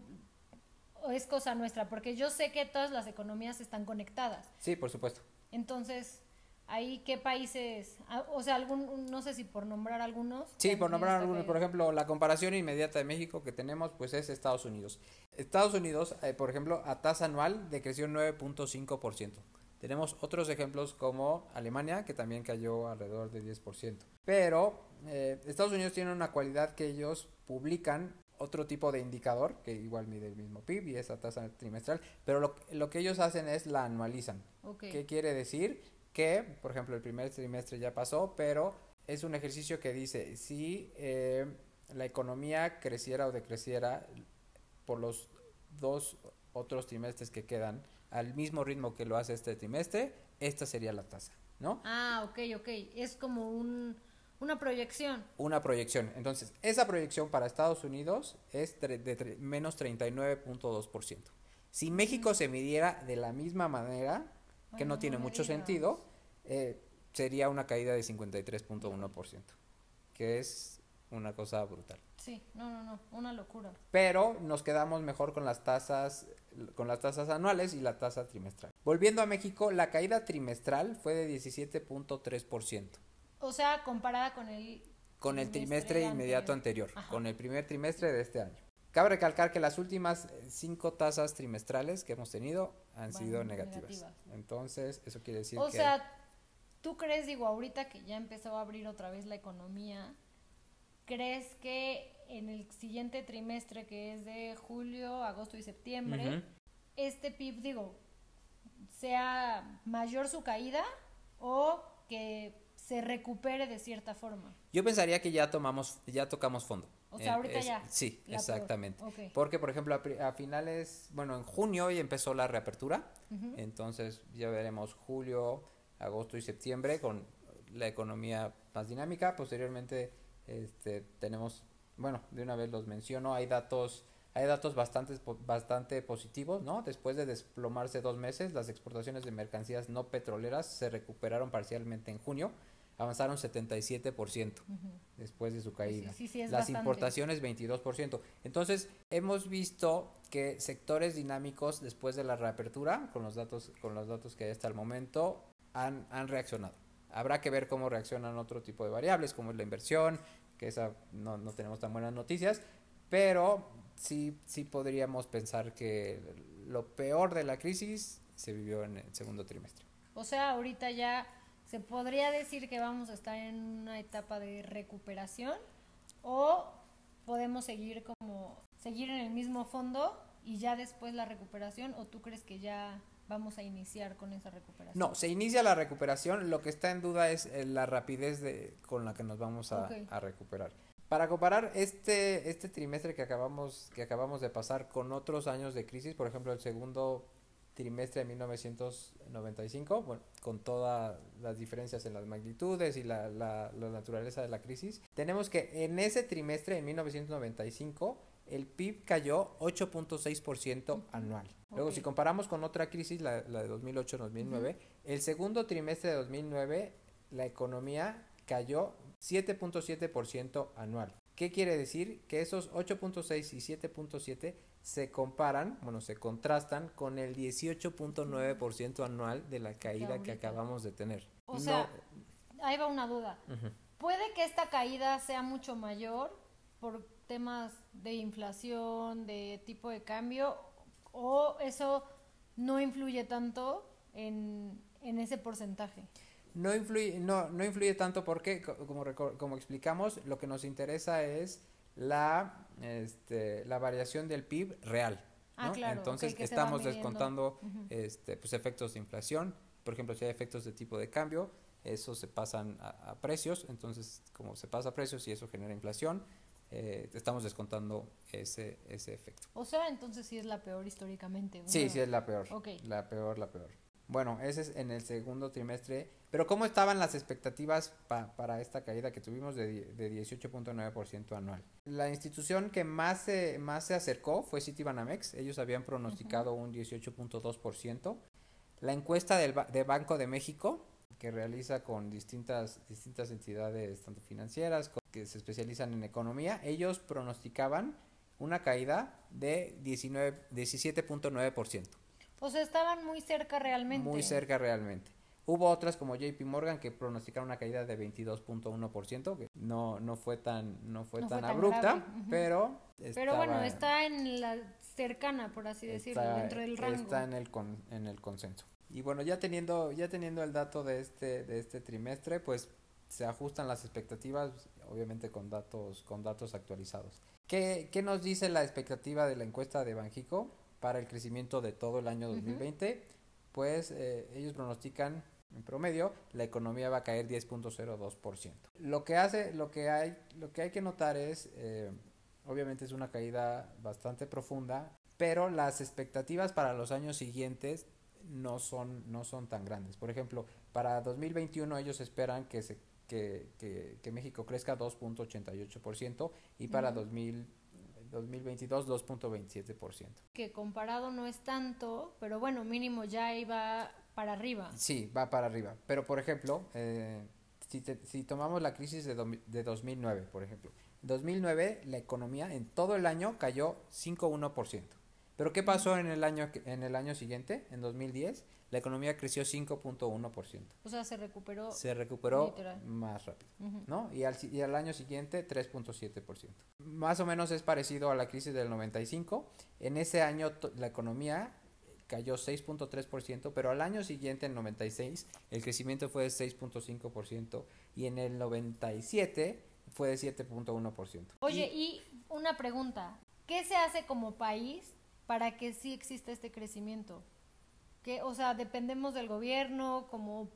es 1.11 1.25
cosa 1.25 1.55
nuestra, 1.55 1.89
porque 1.89 2.15
yo 2.15 2.29
sé 2.29 2.51
que 2.51 2.65
todas 2.65 2.91
las 2.91 3.07
economías 3.07 3.61
están 3.61 3.85
conectadas. 3.85 4.45
Sí, 4.59 4.75
por 4.75 4.89
supuesto. 4.89 5.21
Entonces, 5.51 6.21
ahí 6.67 6.99
qué 7.05 7.17
países, 7.17 7.97
Ah, 8.09 8.25
o 8.31 8.43
sea, 8.43 8.55
algún, 8.55 9.05
no 9.05 9.21
sé 9.21 9.33
si 9.33 9.43
por 9.43 9.65
nombrar 9.65 10.01
algunos. 10.01 10.49
Sí, 10.57 10.75
por 10.75 10.91
nombrar 10.91 11.21
algunos, 11.21 11.45
por 11.45 11.57
ejemplo, 11.57 11.91
la 11.91 12.05
comparación 12.05 12.53
inmediata 12.53 12.99
de 12.99 13.05
México 13.05 13.43
que 13.43 13.51
tenemos, 13.51 13.91
pues 13.97 14.13
es 14.13 14.29
Estados 14.29 14.65
Unidos. 14.65 14.99
Estados 15.35 15.73
Unidos, 15.73 16.15
eh, 16.21 16.33
por 16.33 16.49
ejemplo, 16.49 16.81
a 16.85 17.01
tasa 17.01 17.25
anual 17.25 17.69
decreció 17.69 18.07
9.5%. 18.07 19.31
Tenemos 19.79 20.17
otros 20.21 20.49
ejemplos 20.49 20.93
como 20.93 21.47
Alemania, 21.53 22.03
que 22.03 22.13
también 22.13 22.43
cayó 22.43 22.87
alrededor 22.87 23.29
de 23.29 23.43
10%. 23.43 23.97
Pero 24.25 24.87
eh, 25.05 25.39
Estados 25.45 25.71
Unidos 25.71 25.93
tiene 25.93 26.11
una 26.11 26.31
cualidad 26.31 26.73
que 26.73 26.87
ellos 26.87 27.29
publican 27.45 28.15
otro 28.39 28.67
tipo 28.67 28.91
de 28.91 28.99
indicador, 28.99 29.55
que 29.63 29.73
igual 29.73 30.07
mide 30.07 30.27
el 30.27 30.35
mismo 30.35 30.61
PIB 30.61 30.89
y 30.89 30.95
esa 30.97 31.19
tasa 31.19 31.49
trimestral, 31.57 32.01
pero 32.25 32.39
lo, 32.39 32.55
lo 32.71 32.89
que 32.89 32.99
ellos 32.99 33.19
hacen 33.19 33.47
es 33.47 33.65
la 33.65 33.85
anualizan. 33.85 34.43
Ok. 34.63 34.85
¿Qué 34.91 35.05
quiere 35.05 35.33
decir? 35.33 35.83
Que, 36.13 36.43
por 36.61 36.71
ejemplo, 36.71 36.95
el 36.95 37.01
primer 37.01 37.29
trimestre 37.29 37.79
ya 37.79 37.93
pasó, 37.93 38.33
pero 38.35 38.75
es 39.07 39.23
un 39.23 39.35
ejercicio 39.35 39.79
que 39.79 39.93
dice, 39.93 40.35
si 40.35 40.91
eh, 40.97 41.45
la 41.93 42.05
economía 42.05 42.79
creciera 42.79 43.27
o 43.27 43.31
decreciera 43.31 44.05
por 44.85 44.99
los 44.99 45.29
dos 45.79 46.17
otros 46.53 46.87
trimestres 46.87 47.29
que 47.29 47.45
quedan 47.45 47.83
al 48.09 48.33
mismo 48.33 48.63
ritmo 48.63 48.95
que 48.95 49.05
lo 49.05 49.17
hace 49.17 49.33
este 49.33 49.55
trimestre, 49.55 50.13
esta 50.39 50.65
sería 50.65 50.93
la 50.93 51.03
tasa, 51.03 51.33
¿no? 51.59 51.81
Ah, 51.85 52.25
ok, 52.29 52.39
ok. 52.57 52.67
Es 52.95 53.15
como 53.15 53.51
un, 53.51 53.97
una 54.39 54.59
proyección. 54.59 55.23
Una 55.37 55.61
proyección. 55.61 56.11
Entonces, 56.15 56.53
esa 56.61 56.85
proyección 56.87 57.29
para 57.29 57.45
Estados 57.45 57.83
Unidos 57.83 58.37
es 58.51 58.79
de 58.79 59.37
menos 59.39 59.77
39.2%. 59.79 61.17
Si 61.71 61.91
México 61.91 62.33
se 62.33 62.47
midiera 62.47 63.03
de 63.07 63.15
la 63.15 63.33
misma 63.33 63.67
manera, 63.67 64.31
que 64.71 64.83
Ay, 64.83 64.87
no 64.89 64.95
no 64.95 64.99
tiene 64.99 65.17
mucho 65.17 65.43
digas. 65.43 65.47
sentido, 65.47 66.05
eh, 66.45 66.81
sería 67.13 67.49
una 67.49 67.65
caída 67.65 67.93
de 67.93 68.01
53.1%, 68.01 69.41
que 70.13 70.39
es 70.39 70.81
una 71.11 71.33
cosa 71.35 71.63
brutal. 71.65 71.99
Sí, 72.17 72.43
no, 72.53 72.69
no, 72.69 72.83
no, 72.83 72.99
una 73.11 73.31
locura. 73.33 73.71
Pero 73.91 74.37
nos 74.41 74.63
quedamos 74.63 75.01
mejor 75.01 75.33
con 75.33 75.45
las 75.45 75.63
tasas 75.63 76.27
con 76.75 76.87
las 76.87 76.99
tasas 76.99 77.29
anuales 77.29 77.73
y 77.73 77.81
la 77.81 77.99
tasa 77.99 78.27
trimestral. 78.27 78.73
Volviendo 78.83 79.21
a 79.21 79.25
México, 79.27 79.71
la 79.71 79.91
caída 79.91 80.25
trimestral 80.25 80.95
fue 80.95 81.13
de 81.13 81.29
17.3%. 81.29 82.89
O 83.39 83.51
sea, 83.51 83.83
comparada 83.83 84.33
con 84.33 84.49
el... 84.49 84.83
con 85.19 85.39
el 85.39 85.51
Trimestre 85.51 85.99
trimestre 85.99 86.03
inmediato 86.03 86.53
anterior, 86.53 86.91
con 87.09 87.27
el 87.27 87.35
primer 87.35 87.65
trimestre 87.67 88.11
de 88.11 88.21
este 88.21 88.41
año. 88.41 88.57
Cabe 88.91 89.09
recalcar 89.09 89.51
que 89.51 89.59
las 89.59 89.77
últimas 89.77 90.25
eh, 90.25 90.49
cinco 90.49 90.93
tasas 90.93 91.35
trimestrales 91.35 92.03
que 92.03 92.13
hemos 92.13 92.31
tenido 92.31 92.73
han 92.95 93.13
sido 93.13 93.43
negativas. 93.43 93.91
negativas. 93.91 94.33
Entonces, 94.33 95.01
eso 95.05 95.21
quiere 95.21 95.39
decir 95.39 95.59
O 95.59 95.67
que 95.67 95.73
sea, 95.73 96.03
¿tú 96.81 96.97
crees, 96.97 97.27
digo, 97.27 97.45
ahorita 97.45 97.89
que 97.89 98.03
ya 98.05 98.17
empezó 98.17 98.57
a 98.57 98.61
abrir 98.61 98.87
otra 98.87 99.11
vez 99.11 99.25
la 99.25 99.35
economía, 99.35 100.15
crees 101.05 101.45
que 101.61 102.15
en 102.27 102.49
el 102.49 102.69
siguiente 102.71 103.21
trimestre, 103.23 103.85
que 103.85 104.13
es 104.13 104.25
de 104.25 104.55
julio, 104.55 105.23
agosto 105.23 105.57
y 105.57 105.63
septiembre, 105.63 106.43
este 106.95 107.29
PIB, 107.29 107.61
digo, 107.61 107.99
sea 108.97 109.79
mayor 109.85 110.27
su 110.27 110.43
caída 110.43 110.83
o 111.39 111.83
que 112.09 112.66
se 112.87 113.01
recupere 113.01 113.67
de 113.67 113.79
cierta 113.79 114.15
forma? 114.15 114.55
yo 114.71 114.81
pensaría 114.81 115.21
que 115.21 115.31
ya 115.31 115.51
tomamos, 115.51 115.99
ya 116.07 116.29
tocamos 116.29 116.63
fondo. 116.63 116.87
O 117.09 117.19
sea, 117.19 117.35
ahorita 117.35 117.59
ya, 117.59 117.83
Sí, 117.89 118.23
exactamente. 118.27 119.03
Porque, 119.33 119.59
por 119.59 119.69
ejemplo, 119.69 119.93
a, 119.95 120.27
a 120.27 120.31
finales, 120.31 121.09
bueno, 121.11 121.35
en 121.35 121.43
junio 121.43 121.91
ya 121.91 121.99
empezó 121.99 122.33
la 122.33 122.47
reapertura, 122.47 123.11
entonces 123.57 124.21
ya 124.33 124.49
veremos 124.49 124.93
julio, 124.93 125.63
agosto 125.99 126.37
y 126.37 126.41
septiembre 126.41 127.01
con 127.01 127.25
la 127.73 127.87
economía 127.87 128.53
más 128.73 128.87
dinámica. 128.87 129.35
Posteriormente, 129.35 130.13
este, 130.47 131.01
tenemos, 131.19 131.63
bueno, 131.97 132.21
de 132.31 132.43
una 132.43 132.55
vez 132.55 132.69
los 132.69 132.87
menciono, 132.87 133.33
hay 133.33 133.47
datos, 133.47 134.05
hay 134.33 134.45
datos 134.45 134.75
bastante, 134.75 135.19
bastante 135.45 136.01
positivos, 136.01 136.61
¿no? 136.61 136.83
Después 136.83 137.17
de 137.17 137.25
desplomarse 137.25 138.01
dos 138.01 138.15
meses, 138.15 138.53
las 138.53 138.69
exportaciones 138.69 139.23
de 139.23 139.31
mercancías 139.31 139.89
no 139.89 140.07
petroleras 140.07 140.67
se 140.67 140.89
recuperaron 140.89 141.51
parcialmente 141.51 142.11
en 142.11 142.19
junio, 142.19 142.51
avanzaron 142.97 143.37
77% 143.37 144.61
Ujú. 144.67 144.77
después 145.17 145.53
de 145.53 145.61
su 145.61 145.73
caída. 145.73 146.11
sí, 146.13 146.27
sí, 146.27 146.41
es 146.41 146.49
Las 146.51 146.61
bastante. 146.61 146.79
importaciones 146.79 147.41
22%. 147.41 148.19
Entonces, 148.43 148.89
hemos 149.09 149.49
visto 149.49 150.13
que 150.29 150.59
sectores 150.59 151.15
dinámicos 151.15 151.81
después 151.81 152.15
de 152.15 152.23
la 152.23 152.35
reapertura, 152.35 153.09
con 153.13 153.23
los 153.23 153.35
datos, 153.35 153.71
con 153.81 153.93
los 153.95 154.07
datos 154.07 154.35
que 154.35 154.45
hay 154.45 154.51
hasta 154.51 154.67
el 154.67 154.73
momento, 154.73 155.43
han, 155.73 156.07
han 156.09 156.27
reaccionado. 156.27 156.73
Habrá 157.11 157.39
que 157.39 157.49
ver 157.49 157.67
cómo 157.67 157.87
reaccionan 157.89 158.37
otro 158.37 158.61
tipo 158.61 158.83
de 158.83 158.89
variables, 158.89 159.33
como 159.33 159.51
es 159.51 159.57
la 159.57 159.63
inversión, 159.63 160.19
que 160.57 160.67
esa 160.67 160.93
no, 161.13 161.37
no 161.37 161.53
tenemos 161.53 161.79
tan 161.79 161.93
buenas 161.93 162.11
noticias, 162.13 162.61
pero 163.09 163.69
sí, 163.95 164.37
sí 164.45 164.63
podríamos 164.65 165.27
pensar 165.27 165.73
que 165.73 166.19
lo 166.65 166.95
peor 166.95 167.33
de 167.33 167.43
la 167.43 167.57
crisis 167.59 168.21
se 168.35 168.53
vivió 168.53 168.83
en 168.83 168.97
el 168.97 169.15
segundo 169.15 169.45
trimestre. 169.45 169.85
O 170.15 170.23
sea, 170.23 170.49
ahorita 170.51 170.91
ya 170.91 171.25
se 171.67 171.79
podría 171.79 172.31
decir 172.31 172.69
que 172.69 172.79
vamos 172.79 173.09
a 173.09 173.13
estar 173.13 173.35
en 173.35 173.55
una 173.55 173.99
etapa 173.99 174.39
de 174.39 174.63
recuperación 174.63 175.57
o 176.23 176.65
podemos 177.25 177.65
seguir 177.65 178.03
como 178.03 178.61
seguir 178.77 179.09
en 179.09 179.17
el 179.17 179.29
mismo 179.29 179.65
fondo 179.65 180.17
y 180.45 180.59
ya 180.59 180.75
después 180.75 181.13
la 181.13 181.25
recuperación 181.25 181.93
o 181.97 182.05
tú 182.05 182.21
crees 182.21 182.43
que 182.43 182.59
ya 182.59 183.01
vamos 183.27 183.57
a 183.57 183.63
iniciar 183.63 184.15
con 184.15 184.31
esa 184.31 184.49
recuperación? 184.49 184.97
No, 184.97 185.13
se 185.13 185.27
inicia 185.27 185.61
la 185.61 185.75
recuperación, 185.75 186.49
lo 186.49 186.61
que 186.61 186.69
está 186.69 186.91
en 186.91 187.01
duda 187.01 187.29
es 187.29 187.45
eh, 187.47 187.65
la 187.65 187.85
rapidez 187.85 188.39
de, 188.39 188.73
con 188.87 189.03
la 189.03 189.13
que 189.13 189.23
nos 189.23 189.37
vamos 189.37 189.73
a, 189.73 189.89
a 190.09 190.19
recuperar. 190.21 190.71
Para 191.09 191.27
comparar 191.27 191.71
este, 191.75 192.49
este 192.49 192.69
trimestre 192.69 193.13
que 193.13 193.21
acabamos, 193.21 193.91
que 193.93 194.01
acabamos 194.01 194.39
de 194.39 194.49
pasar 194.49 194.87
con 194.87 195.11
otros 195.11 195.47
años 195.47 195.73
de 195.73 195.85
crisis, 195.85 196.13
por 196.13 196.27
ejemplo 196.27 196.53
el 196.53 196.59
segundo 196.59 197.25
trimestre 197.77 198.21
de 198.21 198.25
1995, 198.29 200.01
bueno, 200.01 200.23
con 200.41 200.57
todas 200.59 201.19
las 201.41 201.59
diferencias 201.59 202.05
en 202.07 202.15
las 202.15 202.25
magnitudes 202.25 202.97
y 202.97 203.03
la, 203.03 203.29
la, 203.29 203.71
la 203.71 203.89
naturaleza 203.89 204.41
de 204.41 204.49
la 204.49 204.61
crisis, 204.61 204.99
tenemos 205.13 205.51
que 205.51 205.85
en 205.85 205.99
ese 205.99 206.23
trimestre, 206.23 206.79
en 206.79 206.85
1995, 206.85 208.17
el 208.47 208.65
PIB 208.65 209.03
cayó 209.05 209.51
8.6% 209.59 211.03
anual. 211.11 211.47
Luego, 211.69 211.91
si 211.91 212.01
comparamos 212.01 212.47
con 212.47 212.63
otra 212.63 212.89
crisis, 212.89 213.21
la, 213.21 213.43
la 213.47 213.61
de 213.61 213.69
2008-2009, 213.69 214.75
el 215.05 215.21
segundo 215.21 215.67
trimestre 215.67 216.09
de 216.09 216.15
2009, 216.15 216.93
la 217.29 217.45
economía 217.45 218.25
cayó 218.47 218.93
7.7% 219.21 220.69
anual. 220.77 221.13
¿Qué 221.35 221.51
quiere 221.51 221.77
decir? 221.77 222.21
Que 222.27 222.41
esos 222.41 222.71
8.6 222.71 223.53
y 223.53 223.57
7.7 223.57 224.55
se 224.87 225.11
comparan, 225.11 225.77
bueno, 225.81 225.99
se 225.99 226.15
contrastan 226.15 226.87
con 226.95 227.19
el 227.19 227.35
18.9% 227.35 229.03
anual 229.03 229.49
de 229.49 229.59
la 229.59 229.73
caída 229.73 230.23
que 230.23 230.31
acabamos 230.31 230.81
de 230.81 230.93
tener. 230.93 231.27
O 231.45 231.55
No- 231.55 231.59
sea, 231.59 231.89
ahí 232.63 232.77
va 232.77 232.87
una 232.87 233.05
duda. 233.05 233.37
Puede 233.97 234.31
que 234.33 234.45
esta 234.45 234.69
caída 234.69 235.19
sea 235.19 235.41
mucho 235.41 235.75
mayor 235.75 236.39
por 236.79 237.05
temas 237.27 237.73
de 237.91 238.13
inflación, 238.13 239.27
de 239.27 239.61
tipo 239.65 239.89
de 239.89 240.03
cambio, 240.03 240.55
o 241.11 241.57
eso 241.59 242.05
no 242.55 242.79
influye 242.79 243.25
tanto 243.25 243.89
en, 244.13 244.81
en 245.01 245.19
ese 245.19 245.37
porcentaje. 245.37 246.07
No 246.53 246.73
influye, 246.73 247.19
no, 247.19 247.49
no 247.49 247.65
influye 247.65 247.93
tanto 247.93 248.23
porque, 248.23 248.61
co- 248.61 248.77
como, 248.87 249.03
como 249.37 249.57
explicamos, 249.57 250.21
lo 250.25 250.37
que 250.37 250.47
nos 250.47 250.63
interesa 250.63 251.23
es 251.23 251.61
la, 251.97 252.66
este, 252.81 253.65
la 253.65 253.79
variación 253.79 254.27
del 254.27 254.43
PIB 254.43 254.77
real. 254.83 255.23
Ah, 255.55 255.71
claro, 255.73 255.99
Entonces 255.99 256.35
estamos 256.37 256.83
descontando 256.83 257.59
este, 257.89 258.37
pues, 258.37 258.53
efectos 258.53 258.93
de 258.93 258.99
inflación, 258.99 259.55
por 259.83 259.93
ejemplo, 259.93 260.13
si 260.15 260.25
hay 260.25 260.31
efectos 260.31 260.65
de 260.65 260.73
tipo 260.73 260.97
de 260.97 261.09
cambio, 261.09 261.49
eso 261.85 262.13
se 262.13 262.27
pasan 262.27 262.77
a, 262.81 263.15
precios, 263.21 263.65
entonces 263.69 264.21
como 264.33 264.55
se 264.55 264.67
pasa 264.67 264.89
a 264.89 264.93
precios 264.93 265.25
y 265.29 265.31
eso 265.31 265.47
genera 265.47 265.73
inflación, 265.73 266.23
eh, 266.71 267.09
estamos 267.13 267.43
descontando 267.43 268.11
ese, 268.33 268.79
ese 268.89 269.13
efecto. 269.13 269.47
O 269.53 269.63
sea, 269.63 269.87
entonces 269.87 270.27
sí 270.27 270.37
es 270.37 270.45
la 270.45 270.61
peor 270.61 270.85
históricamente. 270.85 271.63
Sí, 271.65 271.89
sí 271.89 272.01
es 272.01 272.09
la 272.09 272.25
peor. 272.25 272.47
La 272.83 273.07
peor, 273.07 273.39
la 273.39 273.49
peor. 273.49 273.71
Bueno, 274.07 274.39
ese 274.41 274.61
es 274.61 274.75
en 274.75 274.91
el 274.91 275.01
segundo 275.01 275.51
trimestre. 275.51 276.09
Pero 276.29 276.45
¿cómo 276.45 276.65
estaban 276.65 276.99
las 276.99 277.15
expectativas 277.15 277.93
para 278.07 278.61
esta 278.61 278.83
caída 278.83 279.11
que 279.11 279.21
tuvimos 279.21 279.55
de, 279.55 279.85
de 279.93 280.11
18.9% 280.11 281.37
anual? 281.37 281.63
La 281.85 282.09
institución 282.09 282.69
que 282.69 282.83
más 282.83 283.21
se, 283.21 283.57
más 283.59 283.85
se 283.85 283.95
acercó 283.95 284.43
fue 284.43 284.59
Citibanamex. 284.59 285.35
Ellos 285.35 285.57
habían 285.57 285.83
pronosticado 285.83 286.53
un 286.53 286.73
18.2%. 286.73 288.17
La 288.81 288.93
encuesta 288.93 289.37
del 289.37 289.55
de 289.71 289.83
Banco 289.83 290.17
de 290.17 290.27
México, 290.27 290.85
que 291.17 291.31
realiza 291.31 291.83
con 291.83 292.09
distintas, 292.09 292.79
distintas 292.87 293.31
entidades, 293.31 294.01
tanto 294.01 294.21
financieras, 294.21 294.91
que 295.11 295.25
se 295.25 295.37
especializan 295.37 295.93
en 295.93 296.03
economía, 296.03 296.61
ellos 296.63 296.99
pronosticaban 296.99 297.97
una 298.39 298.63
caída 298.63 299.19
de 299.31 299.77
17.9%. 299.83 301.87
O 302.39 302.49
sea, 302.49 302.61
estaban 302.61 303.05
muy 303.05 303.21
cerca 303.21 303.59
realmente. 303.59 304.07
Muy 304.07 304.23
cerca 304.23 304.57
realmente. 304.57 305.11
Hubo 305.45 305.69
otras 305.69 305.95
como 305.95 306.15
JP 306.15 306.41
Morgan 306.41 306.77
que 306.77 306.91
pronosticaron 306.91 307.47
una 307.47 307.57
caída 307.57 307.85
de 307.85 307.97
22.1%, 307.97 309.37
que 309.37 309.49
no, 309.55 309.99
no 310.01 310.17
fue 310.17 310.35
tan, 310.35 310.77
no 310.91 311.05
fue 311.05 311.21
tan, 311.25 311.45
abrupta, 311.45 312.05
pero... 312.29 312.81
Pero 313.15 313.37
bueno, 313.37 313.61
está 313.61 314.05
en 314.05 314.41
la 314.41 314.57
cercana, 314.95 315.53
por 315.53 315.67
así 315.67 315.87
decirlo, 315.87 316.21
dentro 316.35 316.59
del 316.59 316.75
rango. 316.75 316.95
Está 316.95 317.23
en 317.23 317.33
el, 317.33 317.49
con, 317.49 317.81
en 317.91 318.07
el 318.07 318.19
consenso. 318.19 318.65
Y 318.89 319.01
bueno, 319.01 319.21
ya 319.21 319.39
teniendo, 319.39 319.91
ya 319.91 320.09
teniendo 320.09 320.43
el 320.43 320.51
dato 320.51 320.83
de 320.83 320.99
este, 320.99 321.43
de 321.45 321.59
este 321.59 321.79
trimestre, 321.79 322.41
pues 322.41 322.69
se 323.07 323.25
ajustan 323.25 323.69
las 323.69 323.85
expectativas, 323.85 324.51
obviamente 324.89 325.31
con 325.31 325.49
datos, 325.49 326.03
con 326.03 326.23
datos 326.23 326.55
actualizados. 326.55 327.21
¿Qué, 327.47 327.89
¿Qué 327.91 328.01
nos 328.01 328.21
dice 328.21 328.49
la 328.49 328.63
expectativa 328.63 329.27
de 329.27 329.37
la 329.37 329.45
encuesta 329.45 329.85
de 329.85 329.93
Banjico? 329.93 330.51
Para 330.79 330.99
el 330.99 331.07
crecimiento 331.07 331.61
de 331.61 331.71
todo 331.71 331.99
el 331.99 332.07
año 332.07 332.27
2020, 332.29 333.03
pues 333.51 333.91
eh, 333.91 334.29
ellos 334.35 334.53
pronostican 334.53 335.23
en 335.55 335.63
promedio 335.63 336.13
la 336.33 336.43
economía 336.43 336.89
va 336.89 336.97
a 336.97 337.03
caer 337.03 337.27
10.02%. 337.27 338.51
Lo 338.79 339.03
que 339.03 339.15
hace, 339.15 339.53
lo 339.53 339.71
que 339.71 339.89
hay, 339.89 340.17
lo 340.37 340.51
que 340.51 340.61
hay 340.63 340.71
que 340.71 340.81
notar 340.81 341.17
es, 341.17 341.49
eh, 341.55 341.91
obviamente 342.45 342.85
es 342.85 342.91
una 342.91 343.09
caída 343.09 343.73
bastante 343.81 344.27
profunda, 344.27 344.91
pero 345.17 345.49
las 345.49 345.81
expectativas 345.81 346.53
para 346.53 346.73
los 346.73 346.91
años 346.91 347.17
siguientes 347.17 347.87
no 348.29 348.59
son, 348.59 349.09
no 349.11 349.23
son 349.23 349.47
tan 349.47 349.65
grandes. 349.65 349.95
Por 349.95 350.09
ejemplo, 350.09 350.45
para 350.73 351.01
2021 351.01 351.77
ellos 351.77 352.01
esperan 352.01 352.45
que 352.45 352.61
se 352.61 352.77
que, 353.07 353.47
que, 354.01 354.11
México 354.11 354.45
crezca 354.45 354.77
2.88% 354.77 356.31
y 356.59 356.67
para 356.67 356.91
2000 356.91 357.47
2022 358.11 358.87
2.27%. 358.87 360.07
Que 360.33 360.51
comparado 360.51 361.11
no 361.11 361.25
es 361.25 361.39
tanto, 361.39 362.15
pero 362.19 362.39
bueno, 362.39 362.63
mínimo 362.63 363.03
ya 363.03 363.35
iba 363.35 363.91
para 364.15 364.33
arriba. 364.33 364.71
Sí, 364.75 365.11
va 365.15 365.29
para 365.29 365.47
arriba. 365.47 365.75
Pero 365.85 366.05
por 366.05 366.19
ejemplo, 366.19 366.63
eh, 366.73 367.21
si, 367.67 367.83
si, 368.03 368.23
tomamos 368.23 368.61
la 368.61 368.73
crisis 368.73 369.05
de, 369.05 369.39
de 369.45 369.63
2009, 369.63 370.27
por 370.31 370.43
ejemplo, 370.43 370.71
en 371.01 371.07
2009 371.07 371.81
la 371.85 371.97
economía 371.97 372.53
en 372.53 372.65
todo 372.65 372.95
el 372.95 373.05
año 373.05 373.37
cayó 373.37 373.75
5.1%. 373.91 374.83
Pero 375.35 375.53
¿qué 375.53 375.61
pasó 375.63 375.97
en 375.97 376.07
el 376.07 376.23
año 376.23 376.49
en 376.65 376.83
el 376.83 376.95
año 376.95 377.13
siguiente, 377.13 377.67
en 377.69 377.81
2010? 377.81 378.43
La 378.69 378.79
economía 378.79 379.17
creció 379.17 379.43
5.1%. 379.43 380.61
O 380.83 380.89
sea, 380.89 381.03
se 381.03 381.17
recuperó. 381.17 381.71
Se 381.71 381.93
recuperó 381.93 382.53
más 382.85 383.25
rápido, 383.25 383.49
¿no? 383.87 384.11
Y 384.13 384.23
al, 384.23 384.35
y 384.43 384.61
al 384.61 384.75
año 384.75 384.93
siguiente 384.93 385.47
3.7%. 385.47 386.49
Más 386.79 387.19
o 387.19 387.25
menos 387.25 387.51
es 387.51 387.63
parecido 387.63 388.11
a 388.11 388.15
la 388.15 388.27
crisis 388.27 388.53
del 388.53 388.69
95. 388.69 389.49
En 389.79 389.97
ese 389.97 390.21
año 390.21 390.51
la 390.75 390.87
economía 390.87 391.53
cayó 392.07 392.35
6.3%, 392.35 393.51
pero 393.53 393.69
al 393.69 393.81
año 393.81 394.03
siguiente, 394.03 394.45
en 394.47 394.55
96, 394.55 395.27
el 395.51 395.61
crecimiento 395.61 396.09
fue 396.09 396.23
de 396.23 396.29
6.5% 396.29 397.65
y 397.95 398.05
en 398.05 398.17
el 398.17 398.37
97 398.37 399.63
fue 399.93 400.09
de 400.09 400.15
7.1%. 400.15 401.25
Oye, 401.39 401.69
y 401.73 402.01
una 402.29 402.57
pregunta, 402.57 403.19
¿qué 403.45 403.63
se 403.63 403.75
hace 403.75 404.05
como 404.05 404.35
país 404.35 404.95
para 405.25 405.57
que 405.57 405.73
sí 405.73 405.93
exista 405.93 406.31
este 406.31 406.51
crecimiento? 406.51 407.23
Que, 408.07 408.21
o 408.21 408.33
sea, 408.33 408.53
dependemos 408.53 409.13
del 409.13 409.27
gobierno, 409.27 410.07
como 410.09 410.47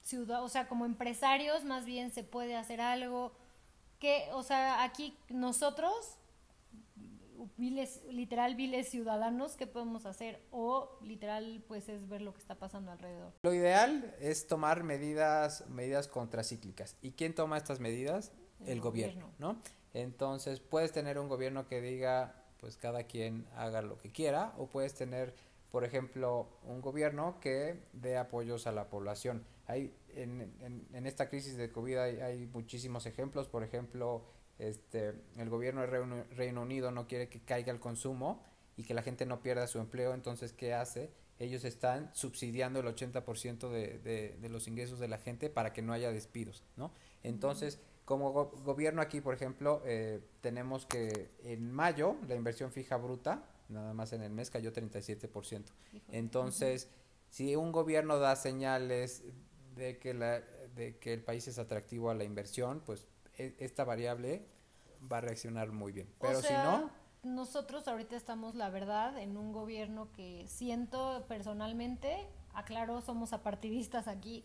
ciudad, 0.00 0.42
o 0.42 0.48
sea, 0.48 0.66
como 0.66 0.86
empresarios 0.86 1.62
más 1.62 1.84
bien 1.84 2.10
se 2.10 2.24
puede 2.24 2.56
hacer 2.56 2.80
algo, 2.80 3.32
que, 3.98 4.30
o 4.32 4.42
sea, 4.42 4.82
aquí 4.82 5.14
nosotros, 5.28 5.92
viles, 7.58 8.00
literal 8.08 8.54
viles 8.54 8.88
ciudadanos, 8.88 9.56
¿qué 9.58 9.66
podemos 9.66 10.06
hacer? 10.06 10.42
O 10.52 10.98
literal, 11.02 11.62
pues 11.68 11.90
es 11.90 12.08
ver 12.08 12.22
lo 12.22 12.32
que 12.32 12.40
está 12.40 12.54
pasando 12.54 12.92
alrededor. 12.92 13.34
Lo 13.42 13.52
ideal 13.52 14.16
es 14.18 14.46
tomar 14.46 14.82
medidas, 14.82 15.68
medidas 15.68 16.08
contracíclicas. 16.08 16.96
¿Y 17.02 17.10
quién 17.10 17.34
toma 17.34 17.58
estas 17.58 17.78
medidas? 17.78 18.32
El, 18.64 18.80
gobierno, 18.80 19.30
¿no? 19.38 19.60
Entonces, 19.92 20.60
puedes 20.60 20.92
tener 20.92 21.18
un 21.18 21.28
gobierno 21.28 21.66
que 21.66 21.82
diga, 21.82 22.42
pues 22.58 22.78
cada 22.78 23.02
quien 23.02 23.46
haga 23.54 23.82
lo 23.82 23.98
que 23.98 24.10
quiera, 24.10 24.54
o 24.56 24.66
puedes 24.66 24.94
tener 24.94 25.34
por 25.70 25.84
ejemplo, 25.84 26.48
un 26.64 26.80
gobierno 26.80 27.38
que 27.40 27.80
dé 27.92 28.16
apoyos 28.16 28.66
a 28.66 28.72
la 28.72 28.88
población. 28.88 29.44
Hay, 29.66 29.94
en, 30.08 30.52
en, 30.92 31.06
esta 31.06 31.28
crisis 31.28 31.56
de 31.56 31.70
COVID 31.70 31.96
hay, 31.98 32.46
muchísimos 32.52 33.06
ejemplos, 33.06 33.48
por 33.48 33.62
ejemplo, 33.62 34.24
este, 34.58 35.14
el 35.36 35.48
gobierno 35.48 35.82
de 35.82 36.24
Reino, 36.34 36.62
Unido 36.62 36.90
no 36.90 37.06
quiere 37.06 37.28
que 37.28 37.40
caiga 37.40 37.72
el 37.72 37.78
consumo 37.78 38.44
y 38.76 38.84
que 38.84 38.94
la 38.94 39.02
gente 39.02 39.26
no 39.26 39.42
pierda 39.42 39.66
su 39.66 39.78
empleo, 39.78 40.14
entonces, 40.14 40.52
¿qué 40.52 40.74
hace? 40.74 41.12
Ellos 41.38 41.64
están 41.64 42.10
subsidiando 42.14 42.80
el 42.80 42.86
80% 42.86 43.70
de, 43.70 43.98
de, 43.98 44.36
de 44.40 44.48
los 44.48 44.66
ingresos 44.66 44.98
de 44.98 45.08
la 45.08 45.18
gente 45.18 45.50
para 45.50 45.72
que 45.72 45.82
no 45.82 45.92
haya 45.92 46.10
despidos, 46.10 46.64
¿no? 46.76 46.92
Entonces, 47.22 47.80
como 48.10 48.32
gobierno 48.32 49.02
aquí, 49.02 49.20
por 49.20 49.34
ejemplo, 49.34 49.82
eh, 49.84 50.20
tenemos 50.40 50.84
que 50.84 51.30
en 51.44 51.70
mayo 51.70 52.16
la 52.26 52.34
inversión 52.34 52.72
fija 52.72 52.96
bruta 52.96 53.44
nada 53.70 53.94
más 53.94 54.12
en 54.12 54.22
el 54.22 54.32
mes 54.32 54.50
cayó 54.50 54.72
37%. 54.72 55.64
Entonces, 56.08 56.88
si 57.30 57.56
un 57.56 57.72
gobierno 57.72 58.18
da 58.18 58.36
señales 58.36 59.22
de 59.76 59.98
que, 59.98 60.14
la, 60.14 60.40
de 60.74 60.98
que 60.98 61.12
el 61.12 61.22
país 61.22 61.48
es 61.48 61.58
atractivo 61.58 62.10
a 62.10 62.14
la 62.14 62.24
inversión, 62.24 62.82
pues 62.84 63.06
e, 63.38 63.54
esta 63.58 63.84
variable 63.84 64.46
va 65.10 65.18
a 65.18 65.20
reaccionar 65.20 65.72
muy 65.72 65.92
bien. 65.92 66.08
Pero 66.20 66.42
si 66.42 66.52
no... 66.52 66.90
Nosotros 67.22 67.86
ahorita 67.86 68.16
estamos, 68.16 68.54
la 68.54 68.70
verdad, 68.70 69.18
en 69.18 69.36
un 69.36 69.52
gobierno 69.52 70.10
que 70.12 70.46
siento 70.48 71.26
personalmente, 71.28 72.26
aclaro, 72.54 73.02
somos 73.02 73.34
apartidistas 73.34 74.08
aquí, 74.08 74.42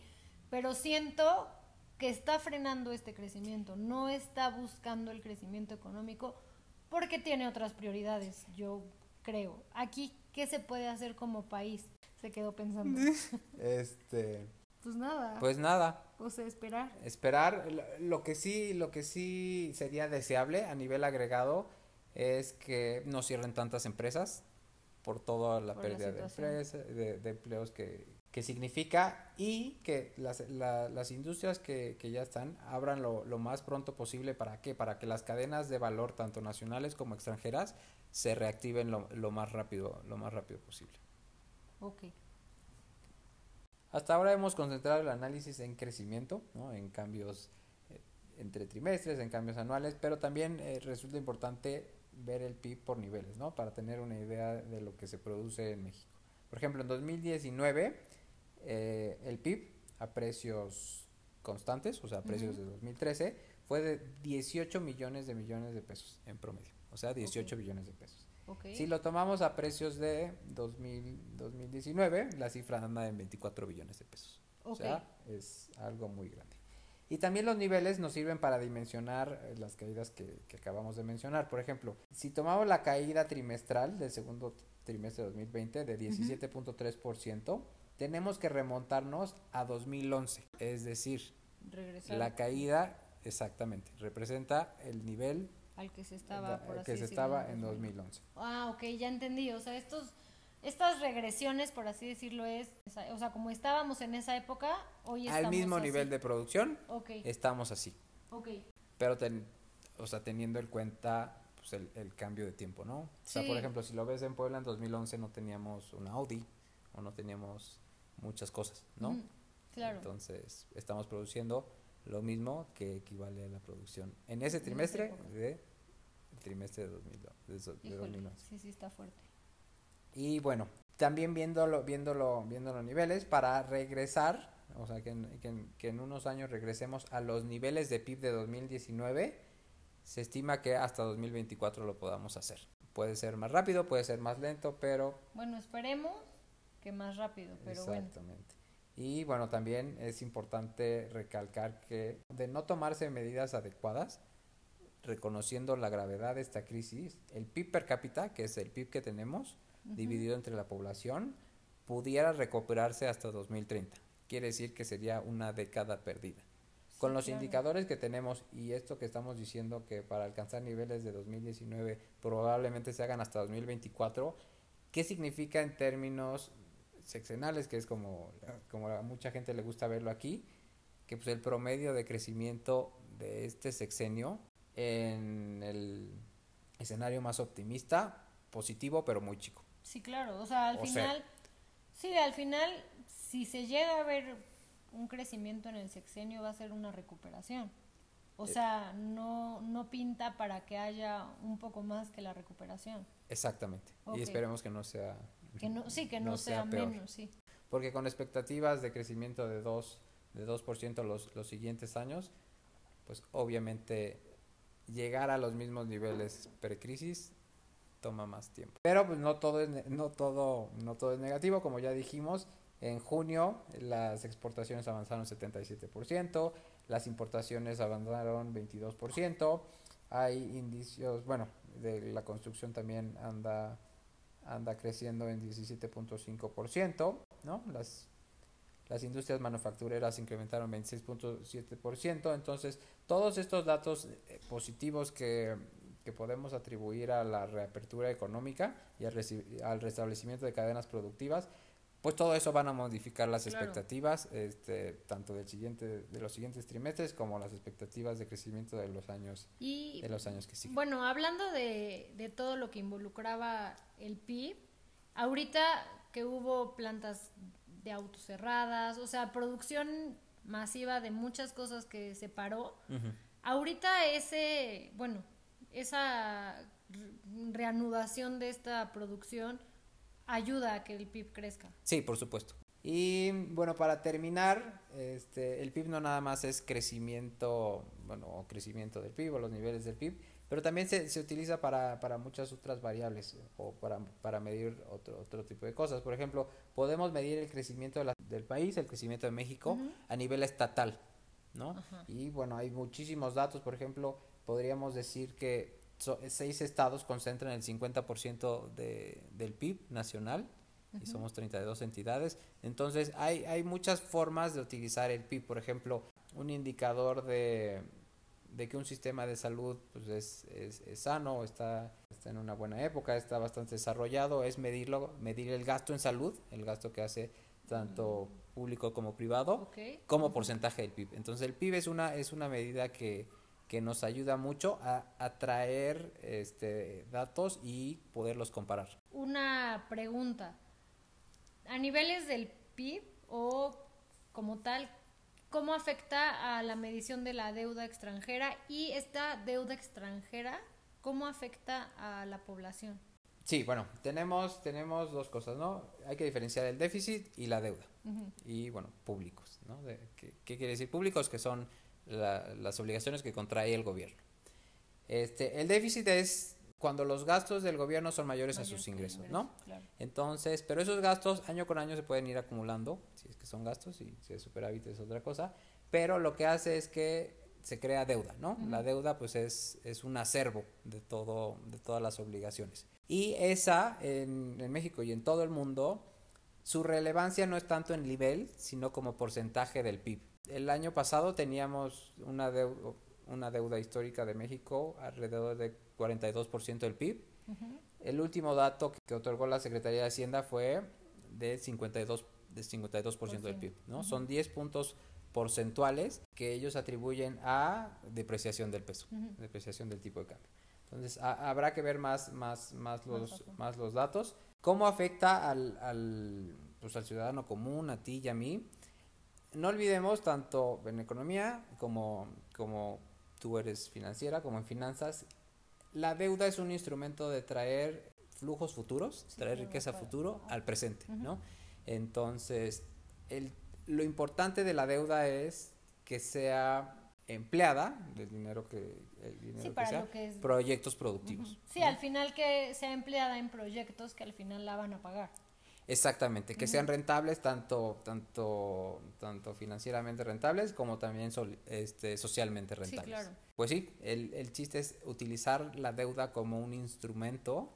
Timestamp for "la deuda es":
425.92-426.58, 434.74-435.72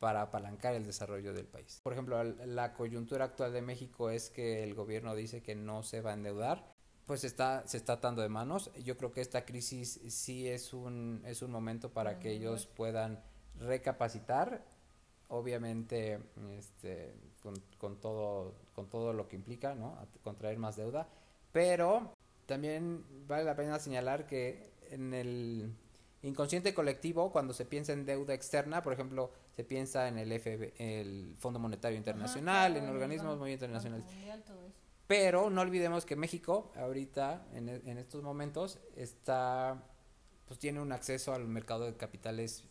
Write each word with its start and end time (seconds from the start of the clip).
para 0.00 0.20
apalancar 0.20 0.74
el 0.74 0.84
desarrollo 0.84 1.32
del 1.32 1.46
país. 1.46 1.80
Por 1.82 1.94
ejemplo, 1.94 2.22
la 2.22 2.74
coyuntura 2.74 3.24
actual 3.24 3.54
de 3.54 3.62
México 3.62 4.10
es 4.10 4.28
que 4.28 4.62
el 4.62 4.74
gobierno 4.74 5.14
dice 5.14 5.42
que 5.42 5.54
no 5.54 5.82
se 5.82 6.02
va 6.02 6.10
a 6.10 6.14
endeudar, 6.14 6.74
pues 7.06 7.24
está, 7.24 7.66
se 7.66 7.78
está 7.78 7.94
atando 7.94 8.20
de 8.20 8.28
manos. 8.28 8.70
Yo 8.82 8.98
creo 8.98 9.12
que 9.12 9.22
esta 9.22 9.46
crisis 9.46 10.00
sí 10.08 10.46
es 10.46 10.74
un, 10.74 11.22
es 11.24 11.40
un 11.40 11.50
momento 11.50 11.90
para 11.90 12.18
que 12.18 12.32
ellos 12.32 12.66
puedan 12.66 13.22
recapacitar 13.58 14.73
obviamente 15.28 16.18
este, 16.58 17.14
con, 17.78 18.00
todo, 18.00 18.54
con 18.74 18.88
todo 18.88 19.12
lo 19.12 19.28
que 19.28 19.36
implica, 19.36 19.74
¿no? 19.74 19.98
Contraer 20.22 20.58
más 20.58 20.76
deuda, 20.76 21.08
pero 21.52 22.14
también 22.46 23.04
vale 23.26 23.44
la 23.44 23.56
pena 23.56 23.78
señalar 23.78 24.26
que 24.26 24.72
en 24.90 25.14
el 25.14 25.74
inconsciente 26.22 26.72
colectivo, 26.74 27.32
cuando 27.32 27.52
se 27.52 27.64
piensa 27.64 27.92
en 27.92 28.06
deuda 28.06 28.34
externa, 28.34 28.82
por 28.82 28.92
ejemplo, 28.92 29.30
se 29.56 29.64
piensa 29.64 30.08
en 30.08 30.18
el 30.18 30.32
FB, 30.32 30.72
el 30.78 31.34
Fondo 31.38 31.58
Monetario 31.58 31.98
Internacional, 31.98 32.76
en 32.76 32.88
organismos 32.88 33.38
muy 33.38 33.52
internacionales. 33.52 34.06
Pero 35.06 35.50
no 35.50 35.60
olvidemos 35.60 36.06
que 36.06 36.16
México, 36.16 36.72
ahorita, 36.76 37.46
en, 37.52 37.68
en 37.68 37.98
estos 37.98 38.22
momentos, 38.22 38.78
está, 38.96 39.82
pues 40.46 40.58
tiene 40.58 40.80
un 40.80 40.92
acceso 40.92 41.34
al 41.34 41.46
mercado 41.46 41.84
de 41.84 41.94
capitales 41.94 42.64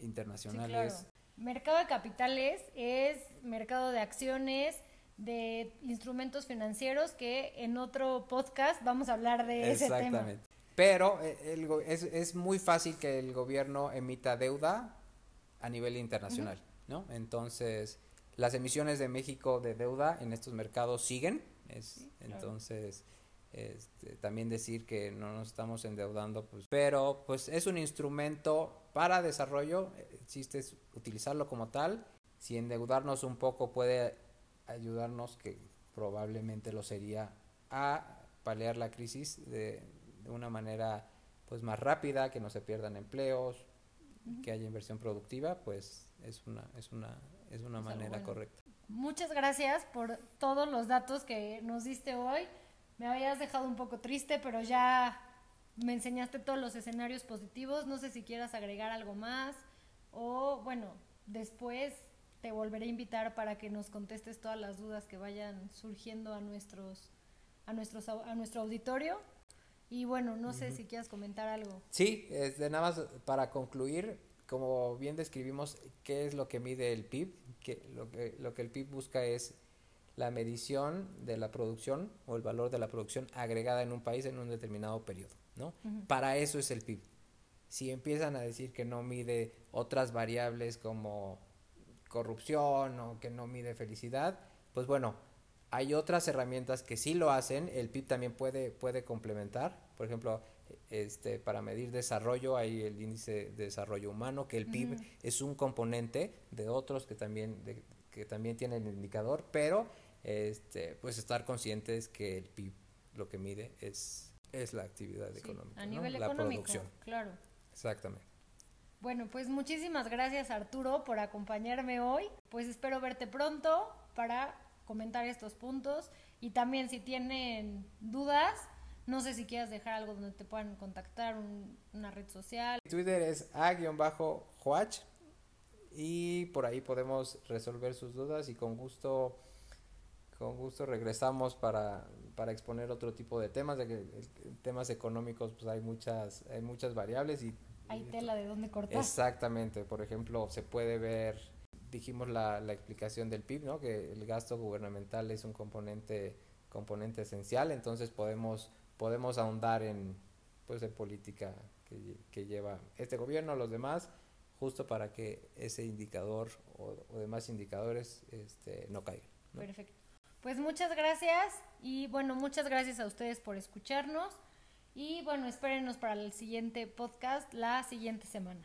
internacionales 0.00 1.06
Mercado 1.36 1.78
de 1.78 1.86
capitales 1.86 2.60
es 2.74 3.18
mercado 3.42 3.90
de 3.90 4.00
acciones, 4.00 4.76
de 5.16 5.72
instrumentos 5.82 6.46
financieros, 6.46 7.12
que 7.12 7.52
en 7.56 7.76
otro 7.76 8.26
podcast 8.28 8.82
vamos 8.84 9.08
a 9.08 9.14
hablar 9.14 9.46
de 9.46 9.72
ese 9.72 9.86
tema. 9.86 9.98
Exactamente. 9.98 10.44
Pero 10.74 11.20
eh, 11.22 11.84
es, 11.86 12.02
es, 12.02 12.34
muy 12.34 12.58
fácil 12.58 12.96
que 12.98 13.18
el 13.20 13.32
gobierno 13.32 13.92
emita 13.92 14.36
deuda 14.36 14.96
a 15.60 15.68
nivel 15.68 15.96
internacional, 15.96 16.60
¿no? 16.88 17.04
Entonces, 17.10 18.00
las 18.36 18.54
emisiones 18.54 18.98
de 18.98 19.08
México 19.08 19.60
de 19.60 19.74
deuda 19.74 20.18
en 20.20 20.32
estos 20.32 20.52
mercados 20.52 21.04
siguen. 21.04 21.44
Es, 21.68 22.08
Entonces, 22.20 23.04
este, 23.52 24.16
también 24.16 24.48
decir 24.48 24.84
que 24.84 25.12
no 25.12 25.32
nos 25.32 25.48
estamos 25.48 25.84
endeudando, 25.84 26.46
pues, 26.46 26.66
pero 26.68 27.22
pues 27.24 27.48
es 27.48 27.66
un 27.66 27.78
instrumento 27.78 28.82
para 28.92 29.22
desarrollo, 29.22 29.92
existe 30.20 30.64
utilizarlo 30.94 31.48
como 31.48 31.68
tal, 31.68 32.06
si 32.38 32.56
endeudarnos 32.56 33.24
un 33.24 33.36
poco 33.36 33.72
puede 33.72 34.16
ayudarnos, 34.66 35.36
que 35.36 35.58
probablemente 35.94 36.72
lo 36.72 36.82
sería, 36.82 37.32
a 37.70 38.20
paliar 38.42 38.76
la 38.76 38.90
crisis 38.90 39.48
de, 39.50 39.82
de 40.22 40.30
una 40.30 40.50
manera 40.50 41.08
pues 41.46 41.62
más 41.62 41.78
rápida, 41.78 42.30
que 42.30 42.40
no 42.40 42.50
se 42.50 42.60
pierdan 42.60 42.96
empleos, 42.96 43.66
que 44.42 44.52
haya 44.52 44.64
inversión 44.64 44.98
productiva, 44.98 45.56
pues 45.64 46.06
es 46.22 46.46
una, 46.46 46.64
es 46.76 46.90
una, 46.92 47.18
es 47.50 47.62
una 47.62 47.80
manera 47.80 48.22
correcta. 48.22 48.62
Muchas 48.88 49.30
gracias 49.30 49.84
por 49.86 50.18
todos 50.38 50.68
los 50.68 50.88
datos 50.88 51.24
que 51.24 51.60
nos 51.62 51.84
diste 51.84 52.14
hoy 52.14 52.46
me 52.98 53.06
habías 53.06 53.38
dejado 53.38 53.66
un 53.66 53.76
poco 53.76 53.98
triste, 53.98 54.38
pero 54.38 54.62
ya 54.62 55.20
me 55.76 55.92
enseñaste 55.92 56.38
todos 56.38 56.58
los 56.58 56.76
escenarios 56.76 57.22
positivos. 57.22 57.86
No 57.86 57.98
sé 57.98 58.10
si 58.10 58.22
quieras 58.22 58.54
agregar 58.54 58.92
algo 58.92 59.14
más 59.14 59.56
o 60.14 60.60
bueno, 60.62 60.94
después 61.26 61.94
te 62.40 62.52
volveré 62.52 62.86
a 62.86 62.88
invitar 62.88 63.34
para 63.34 63.56
que 63.56 63.70
nos 63.70 63.90
contestes 63.90 64.40
todas 64.40 64.58
las 64.58 64.78
dudas 64.78 65.06
que 65.06 65.16
vayan 65.16 65.70
surgiendo 65.72 66.34
a 66.34 66.40
nuestros 66.40 67.10
a 67.66 67.72
nuestros 67.72 68.08
a 68.08 68.34
nuestro 68.34 68.60
auditorio. 68.60 69.18
Y 69.90 70.06
bueno, 70.06 70.36
no 70.36 70.52
sé 70.52 70.72
si 70.72 70.84
quieras 70.86 71.08
comentar 71.08 71.46
algo. 71.46 71.80
Sí, 71.90 72.26
de 72.28 72.68
nada 72.70 72.90
más 72.90 73.00
para 73.24 73.50
concluir, 73.50 74.18
como 74.48 74.96
bien 74.96 75.14
describimos, 75.14 75.78
qué 76.02 76.26
es 76.26 76.34
lo 76.34 76.48
que 76.48 76.58
mide 76.58 76.92
el 76.92 77.04
PIB, 77.04 77.34
que 77.60 77.82
lo 77.94 78.10
que 78.10 78.34
lo 78.38 78.54
que 78.54 78.62
el 78.62 78.70
PIB 78.70 78.90
busca 78.90 79.24
es 79.24 79.54
la 80.16 80.30
medición 80.30 81.08
de 81.24 81.36
la 81.36 81.50
producción 81.50 82.12
o 82.26 82.36
el 82.36 82.42
valor 82.42 82.70
de 82.70 82.78
la 82.78 82.88
producción 82.88 83.26
agregada 83.34 83.82
en 83.82 83.92
un 83.92 84.02
país 84.02 84.24
en 84.26 84.38
un 84.38 84.48
determinado 84.48 85.04
periodo, 85.04 85.34
¿no? 85.56 85.72
Para 86.06 86.36
eso 86.36 86.58
es 86.58 86.70
el 86.70 86.82
PIB. 86.82 87.00
Si 87.74 87.90
empiezan 87.90 88.36
a 88.36 88.40
decir 88.40 88.72
que 88.72 88.84
no 88.84 89.02
mide 89.02 89.52
otras 89.72 90.12
variables 90.12 90.78
como 90.78 91.40
corrupción 92.08 93.00
o 93.00 93.18
que 93.18 93.30
no 93.30 93.48
mide 93.48 93.74
felicidad, 93.74 94.38
pues 94.72 94.86
bueno, 94.86 95.16
hay 95.72 95.92
otras 95.92 96.28
herramientas 96.28 96.84
que 96.84 96.96
sí 96.96 97.14
lo 97.14 97.32
hacen, 97.32 97.68
el 97.74 97.90
PIB 97.90 98.06
también 98.06 98.32
puede, 98.32 98.70
puede 98.70 99.02
complementar, 99.02 99.76
por 99.96 100.06
ejemplo, 100.06 100.40
este, 100.90 101.40
para 101.40 101.62
medir 101.62 101.90
desarrollo 101.90 102.56
hay 102.56 102.82
el 102.82 103.02
índice 103.02 103.50
de 103.50 103.64
desarrollo 103.64 104.12
humano, 104.12 104.46
que 104.46 104.56
el 104.56 104.66
PIB 104.66 104.96
es 105.24 105.40
un 105.40 105.56
componente 105.56 106.32
de 106.52 106.68
otros 106.68 107.06
que 107.06 107.16
también, 107.16 107.56
que 108.12 108.24
también 108.24 108.56
tienen 108.56 108.86
el 108.86 108.94
indicador, 108.94 109.46
pero 109.50 109.88
este, 110.22 110.94
pues 111.00 111.18
estar 111.18 111.44
conscientes 111.44 112.06
que 112.06 112.38
el 112.38 112.44
PIB 112.44 112.72
lo 113.14 113.28
que 113.28 113.38
mide 113.38 113.72
es, 113.80 114.32
es 114.52 114.74
la 114.74 114.84
actividad 114.84 115.36
económica, 115.36 115.82
a 115.82 115.86
nivel 115.86 116.12
la 116.12 116.32
producción. 116.32 116.88
Claro. 117.00 117.32
Exactamente. 117.74 118.24
Bueno, 119.00 119.28
pues 119.30 119.48
muchísimas 119.48 120.08
gracias 120.08 120.50
Arturo 120.50 121.04
por 121.04 121.18
acompañarme 121.18 122.00
hoy. 122.00 122.24
Pues 122.48 122.68
espero 122.68 123.00
verte 123.00 123.26
pronto 123.26 123.92
para 124.14 124.54
comentar 124.86 125.26
estos 125.26 125.54
puntos 125.54 126.10
y 126.40 126.50
también 126.50 126.88
si 126.88 127.00
tienen 127.00 127.84
dudas, 128.00 128.58
no 129.06 129.20
sé 129.20 129.34
si 129.34 129.44
quieras 129.44 129.70
dejar 129.70 129.94
algo 129.94 130.14
donde 130.14 130.30
te 130.30 130.44
puedan 130.44 130.76
contactar, 130.76 131.36
una 131.92 132.10
red 132.12 132.28
social. 132.28 132.78
Twitter 132.88 133.20
es 133.22 133.50
a-joach 133.52 135.00
y 135.92 136.46
por 136.46 136.64
ahí 136.64 136.80
podemos 136.80 137.38
resolver 137.48 137.94
sus 137.94 138.14
dudas 138.14 138.48
y 138.48 138.54
con 138.54 138.76
gusto 138.76 139.38
con 140.38 140.56
gusto 140.56 140.86
regresamos 140.86 141.54
para, 141.54 142.06
para 142.34 142.52
exponer 142.52 142.90
otro 142.90 143.14
tipo 143.14 143.40
de 143.40 143.48
temas, 143.48 143.78
de 143.78 143.86
que 143.86 143.94
en 144.44 144.56
temas 144.62 144.90
económicos 144.90 145.52
pues 145.52 145.66
hay 145.66 145.80
muchas, 145.80 146.44
hay 146.50 146.62
muchas 146.62 146.94
variables 146.94 147.42
y 147.42 147.54
hay 147.88 148.04
tela 148.04 148.34
de 148.34 148.46
dónde 148.46 148.70
cortar. 148.70 148.98
Exactamente, 148.98 149.84
por 149.84 150.02
ejemplo, 150.02 150.48
se 150.50 150.62
puede 150.62 150.98
ver, 150.98 151.40
dijimos 151.90 152.28
la, 152.28 152.60
la 152.60 152.72
explicación 152.72 153.28
del 153.28 153.42
PIB, 153.42 153.64
¿no? 153.64 153.80
que 153.80 154.12
el 154.12 154.24
gasto 154.26 154.58
gubernamental 154.58 155.30
es 155.30 155.44
un 155.44 155.52
componente, 155.52 156.36
componente 156.68 157.22
esencial, 157.22 157.70
entonces 157.70 158.10
podemos, 158.10 158.70
podemos 158.96 159.38
ahondar 159.38 159.82
en, 159.82 160.16
pues, 160.66 160.82
en 160.82 160.92
política 160.92 161.54
que, 161.84 162.16
que 162.30 162.46
lleva 162.46 162.80
este 162.96 163.16
gobierno, 163.16 163.54
los 163.54 163.70
demás, 163.70 164.08
justo 164.58 164.86
para 164.86 165.12
que 165.12 165.50
ese 165.56 165.84
indicador 165.84 166.50
o, 166.78 166.96
demás 167.18 167.48
indicadores 167.48 168.24
este, 168.30 168.86
no 168.88 169.04
caigan. 169.04 169.28
Perfecto. 169.54 170.03
Pues 170.44 170.58
muchas 170.58 170.94
gracias 170.94 171.54
y 171.82 172.06
bueno, 172.08 172.34
muchas 172.34 172.68
gracias 172.68 173.00
a 173.00 173.06
ustedes 173.06 173.40
por 173.40 173.56
escucharnos 173.56 174.30
y 174.94 175.22
bueno, 175.22 175.46
espérenos 175.46 175.96
para 175.96 176.12
el 176.12 176.34
siguiente 176.34 176.86
podcast 176.86 177.50
la 177.54 177.82
siguiente 177.82 178.26
semana. 178.26 178.60